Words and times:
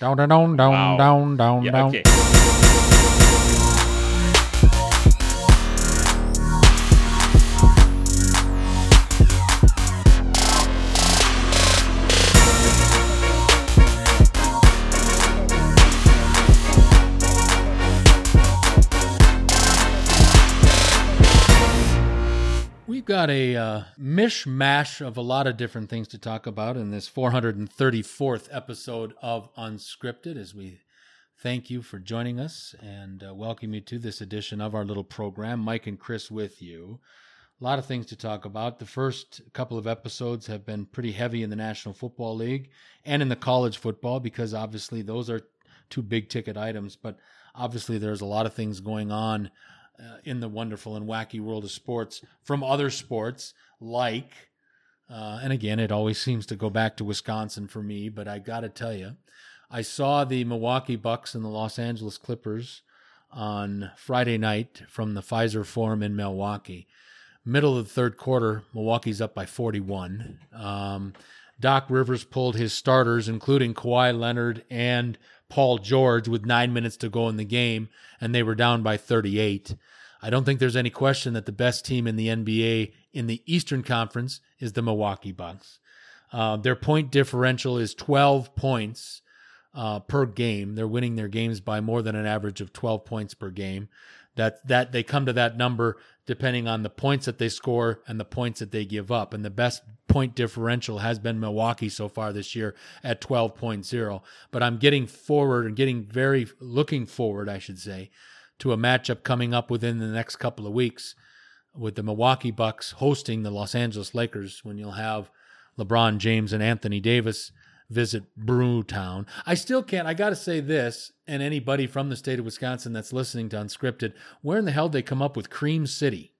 Down, 0.00 0.16
down, 0.16 0.28
down, 0.28 0.56
down, 0.56 0.72
Wow. 0.72 0.96
down, 0.96 1.36
down, 1.36 1.62
Yeah, 1.62 1.70
down. 1.70 1.88
okay. 1.88 3.23
Got 23.24 23.30
a 23.30 23.56
uh, 23.56 23.82
mishmash 23.98 25.00
of 25.00 25.16
a 25.16 25.22
lot 25.22 25.46
of 25.46 25.56
different 25.56 25.88
things 25.88 26.06
to 26.06 26.18
talk 26.18 26.46
about 26.46 26.76
in 26.76 26.90
this 26.90 27.08
434th 27.08 28.48
episode 28.52 29.14
of 29.22 29.48
Unscripted 29.54 30.36
as 30.36 30.54
we 30.54 30.80
thank 31.38 31.70
you 31.70 31.80
for 31.80 31.98
joining 31.98 32.38
us 32.38 32.74
and 32.82 33.24
uh, 33.24 33.32
welcome 33.32 33.72
you 33.72 33.80
to 33.80 33.98
this 33.98 34.20
edition 34.20 34.60
of 34.60 34.74
our 34.74 34.84
little 34.84 35.04
program. 35.04 35.60
Mike 35.60 35.86
and 35.86 35.98
Chris 35.98 36.30
with 36.30 36.60
you. 36.60 37.00
A 37.62 37.64
lot 37.64 37.78
of 37.78 37.86
things 37.86 38.04
to 38.06 38.16
talk 38.16 38.44
about. 38.44 38.78
The 38.78 38.84
first 38.84 39.40
couple 39.54 39.78
of 39.78 39.86
episodes 39.86 40.46
have 40.48 40.66
been 40.66 40.84
pretty 40.84 41.12
heavy 41.12 41.42
in 41.42 41.48
the 41.48 41.56
National 41.56 41.94
Football 41.94 42.36
League 42.36 42.68
and 43.06 43.22
in 43.22 43.30
the 43.30 43.36
college 43.36 43.78
football 43.78 44.20
because 44.20 44.52
obviously 44.52 45.00
those 45.00 45.30
are 45.30 45.40
two 45.88 46.02
big 46.02 46.28
ticket 46.28 46.58
items, 46.58 46.94
but 46.94 47.16
obviously 47.54 47.96
there's 47.96 48.20
a 48.20 48.26
lot 48.26 48.44
of 48.44 48.52
things 48.52 48.80
going 48.80 49.10
on 49.10 49.50
uh, 49.98 50.18
in 50.24 50.40
the 50.40 50.48
wonderful 50.48 50.96
and 50.96 51.06
wacky 51.06 51.40
world 51.40 51.64
of 51.64 51.70
sports 51.70 52.22
from 52.42 52.62
other 52.62 52.90
sports, 52.90 53.54
like, 53.80 54.32
uh, 55.10 55.40
and 55.42 55.52
again, 55.52 55.78
it 55.78 55.92
always 55.92 56.18
seems 56.18 56.46
to 56.46 56.56
go 56.56 56.70
back 56.70 56.96
to 56.96 57.04
Wisconsin 57.04 57.68
for 57.68 57.82
me, 57.82 58.08
but 58.08 58.26
I 58.26 58.38
got 58.38 58.60
to 58.60 58.68
tell 58.68 58.94
you, 58.94 59.16
I 59.70 59.82
saw 59.82 60.24
the 60.24 60.44
Milwaukee 60.44 60.96
Bucks 60.96 61.34
and 61.34 61.44
the 61.44 61.48
Los 61.48 61.78
Angeles 61.78 62.18
Clippers 62.18 62.82
on 63.30 63.90
Friday 63.96 64.38
night 64.38 64.82
from 64.88 65.14
the 65.14 65.22
Fiserv 65.22 65.66
Forum 65.66 66.02
in 66.02 66.14
Milwaukee. 66.14 66.86
Middle 67.44 67.76
of 67.76 67.86
the 67.86 67.92
third 67.92 68.16
quarter, 68.16 68.62
Milwaukee's 68.72 69.20
up 69.20 69.34
by 69.34 69.46
41. 69.46 70.38
Um, 70.54 71.12
Doc 71.60 71.86
Rivers 71.88 72.24
pulled 72.24 72.56
his 72.56 72.72
starters, 72.72 73.28
including 73.28 73.74
Kawhi 73.74 74.18
Leonard 74.18 74.64
and 74.70 75.18
Paul 75.54 75.78
George, 75.78 76.26
with 76.26 76.44
nine 76.44 76.72
minutes 76.72 76.96
to 76.96 77.08
go 77.08 77.28
in 77.28 77.36
the 77.36 77.44
game, 77.44 77.88
and 78.20 78.34
they 78.34 78.42
were 78.42 78.56
down 78.56 78.82
by 78.82 78.96
38. 78.96 79.76
I 80.20 80.28
don't 80.28 80.42
think 80.42 80.58
there's 80.58 80.74
any 80.74 80.90
question 80.90 81.32
that 81.34 81.46
the 81.46 81.52
best 81.52 81.84
team 81.84 82.08
in 82.08 82.16
the 82.16 82.26
NBA 82.26 82.92
in 83.12 83.28
the 83.28 83.40
Eastern 83.46 83.84
Conference 83.84 84.40
is 84.58 84.72
the 84.72 84.82
Milwaukee 84.82 85.30
Bucks. 85.30 85.78
Uh, 86.32 86.56
their 86.56 86.74
point 86.74 87.12
differential 87.12 87.78
is 87.78 87.94
12 87.94 88.56
points 88.56 89.22
uh, 89.76 90.00
per 90.00 90.26
game. 90.26 90.74
They're 90.74 90.88
winning 90.88 91.14
their 91.14 91.28
games 91.28 91.60
by 91.60 91.80
more 91.80 92.02
than 92.02 92.16
an 92.16 92.26
average 92.26 92.60
of 92.60 92.72
12 92.72 93.04
points 93.04 93.34
per 93.34 93.50
game. 93.50 93.88
That 94.34 94.66
that 94.66 94.90
they 94.90 95.04
come 95.04 95.26
to 95.26 95.32
that 95.34 95.56
number 95.56 95.98
depending 96.26 96.66
on 96.66 96.82
the 96.82 96.90
points 96.90 97.26
that 97.26 97.38
they 97.38 97.48
score 97.48 98.00
and 98.06 98.18
the 98.18 98.24
points 98.24 98.60
that 98.60 98.70
they 98.70 98.84
give 98.84 99.12
up. 99.12 99.34
And 99.34 99.44
the 99.44 99.50
best 99.50 99.82
point 100.08 100.34
differential 100.34 100.98
has 100.98 101.18
been 101.18 101.40
Milwaukee 101.40 101.88
so 101.88 102.08
far 102.08 102.32
this 102.32 102.54
year 102.54 102.74
at 103.02 103.20
12.0. 103.20 104.22
But 104.50 104.62
I'm 104.62 104.78
getting 104.78 105.06
forward 105.06 105.66
and 105.66 105.76
getting 105.76 106.04
very 106.04 106.46
looking 106.60 107.06
forward, 107.06 107.48
I 107.48 107.58
should 107.58 107.78
say, 107.78 108.10
to 108.60 108.72
a 108.72 108.76
matchup 108.76 109.22
coming 109.22 109.52
up 109.52 109.70
within 109.70 109.98
the 109.98 110.06
next 110.06 110.36
couple 110.36 110.66
of 110.66 110.72
weeks 110.72 111.14
with 111.74 111.96
the 111.96 112.02
Milwaukee 112.02 112.52
Bucks 112.52 112.92
hosting 112.92 113.42
the 113.42 113.50
Los 113.50 113.74
Angeles 113.74 114.14
Lakers 114.14 114.60
when 114.62 114.78
you'll 114.78 114.92
have 114.92 115.30
LeBron 115.78 116.18
James 116.18 116.52
and 116.52 116.62
Anthony 116.62 117.00
Davis 117.00 117.50
visit 117.94 118.24
Brewtown. 118.38 119.26
I 119.46 119.54
still 119.54 119.82
can't. 119.82 120.06
I 120.08 120.14
got 120.14 120.30
to 120.30 120.36
say 120.36 120.60
this, 120.60 121.12
and 121.26 121.42
anybody 121.42 121.86
from 121.86 122.08
the 122.10 122.16
state 122.16 122.38
of 122.38 122.44
Wisconsin 122.44 122.92
that's 122.92 123.12
listening 123.12 123.48
to 123.50 123.56
Unscripted, 123.56 124.12
where 124.42 124.58
in 124.58 124.64
the 124.64 124.72
hell 124.72 124.88
did 124.88 124.98
they 124.98 125.02
come 125.02 125.22
up 125.22 125.36
with 125.36 125.48
Cream 125.50 125.86
City? 125.86 126.34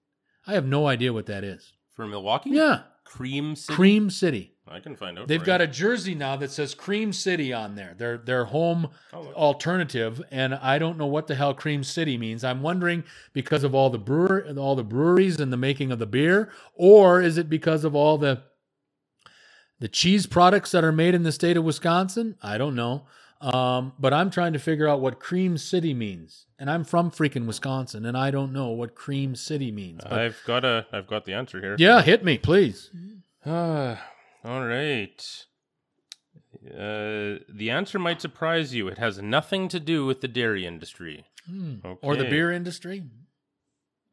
I 0.46 0.52
have 0.54 0.66
no 0.66 0.86
idea 0.86 1.12
what 1.12 1.26
that 1.26 1.44
is. 1.44 1.72
For 1.94 2.06
Milwaukee? 2.06 2.50
Yeah, 2.50 2.82
Cream 3.04 3.54
City. 3.56 3.74
Cream 3.74 4.10
City. 4.10 4.50
I 4.66 4.80
can 4.80 4.96
find 4.96 5.18
out. 5.18 5.28
They've 5.28 5.44
got 5.44 5.60
you. 5.60 5.64
a 5.64 5.68
jersey 5.68 6.14
now 6.14 6.36
that 6.36 6.50
says 6.50 6.74
Cream 6.74 7.12
City 7.12 7.52
on 7.52 7.74
there. 7.74 7.94
Their 7.96 8.16
their 8.16 8.46
home 8.46 8.88
Oh, 9.12 9.26
alternative, 9.34 10.22
and 10.30 10.54
I 10.54 10.78
don't 10.78 10.96
know 10.98 11.06
what 11.06 11.26
the 11.26 11.34
hell 11.34 11.52
Cream 11.54 11.84
City 11.84 12.16
means. 12.16 12.42
I'm 12.44 12.62
wondering 12.62 13.04
because 13.34 13.62
of 13.62 13.74
all 13.74 13.90
the 13.90 13.98
brewer 13.98 14.46
all 14.58 14.74
the 14.74 14.82
breweries 14.82 15.38
and 15.38 15.52
the 15.52 15.58
making 15.58 15.92
of 15.92 15.98
the 15.98 16.06
beer, 16.06 16.50
or 16.74 17.20
is 17.20 17.36
it 17.38 17.48
because 17.50 17.84
of 17.84 17.94
all 17.94 18.16
the 18.18 18.42
the 19.80 19.88
cheese 19.88 20.26
products 20.26 20.70
that 20.72 20.84
are 20.84 20.92
made 20.92 21.14
in 21.14 21.22
the 21.22 21.32
state 21.32 21.56
of 21.56 21.64
Wisconsin? 21.64 22.36
I 22.42 22.58
don't 22.58 22.74
know. 22.74 23.06
Um, 23.40 23.92
but 23.98 24.14
I'm 24.14 24.30
trying 24.30 24.54
to 24.54 24.58
figure 24.58 24.88
out 24.88 25.00
what 25.02 25.20
Cream 25.20 25.58
City 25.58 25.92
means, 25.92 26.46
and 26.58 26.70
I'm 26.70 26.82
from 26.82 27.10
freaking 27.10 27.46
Wisconsin, 27.46 28.06
and 28.06 28.16
I 28.16 28.30
don't 28.30 28.52
know 28.54 28.68
what 28.70 28.94
Cream 28.94 29.34
City 29.36 29.70
means. 29.70 30.00
But 30.02 30.12
I've 30.14 30.40
got 30.46 30.64
a. 30.64 30.86
I've 30.92 31.06
got 31.06 31.26
the 31.26 31.34
answer 31.34 31.60
here. 31.60 31.76
yeah, 31.78 32.00
hit 32.00 32.24
me, 32.24 32.38
please. 32.38 32.90
Ah, 33.44 34.02
all 34.44 34.64
right. 34.64 35.22
Uh, 36.66 37.40
the 37.52 37.68
answer 37.70 37.98
might 37.98 38.22
surprise 38.22 38.74
you. 38.74 38.88
It 38.88 38.96
has 38.98 39.20
nothing 39.20 39.68
to 39.68 39.80
do 39.80 40.06
with 40.06 40.22
the 40.22 40.28
dairy 40.28 40.64
industry. 40.64 41.26
Hmm. 41.46 41.74
Or 42.00 42.16
the 42.16 42.24
beer 42.24 42.50
industry. 42.50 43.02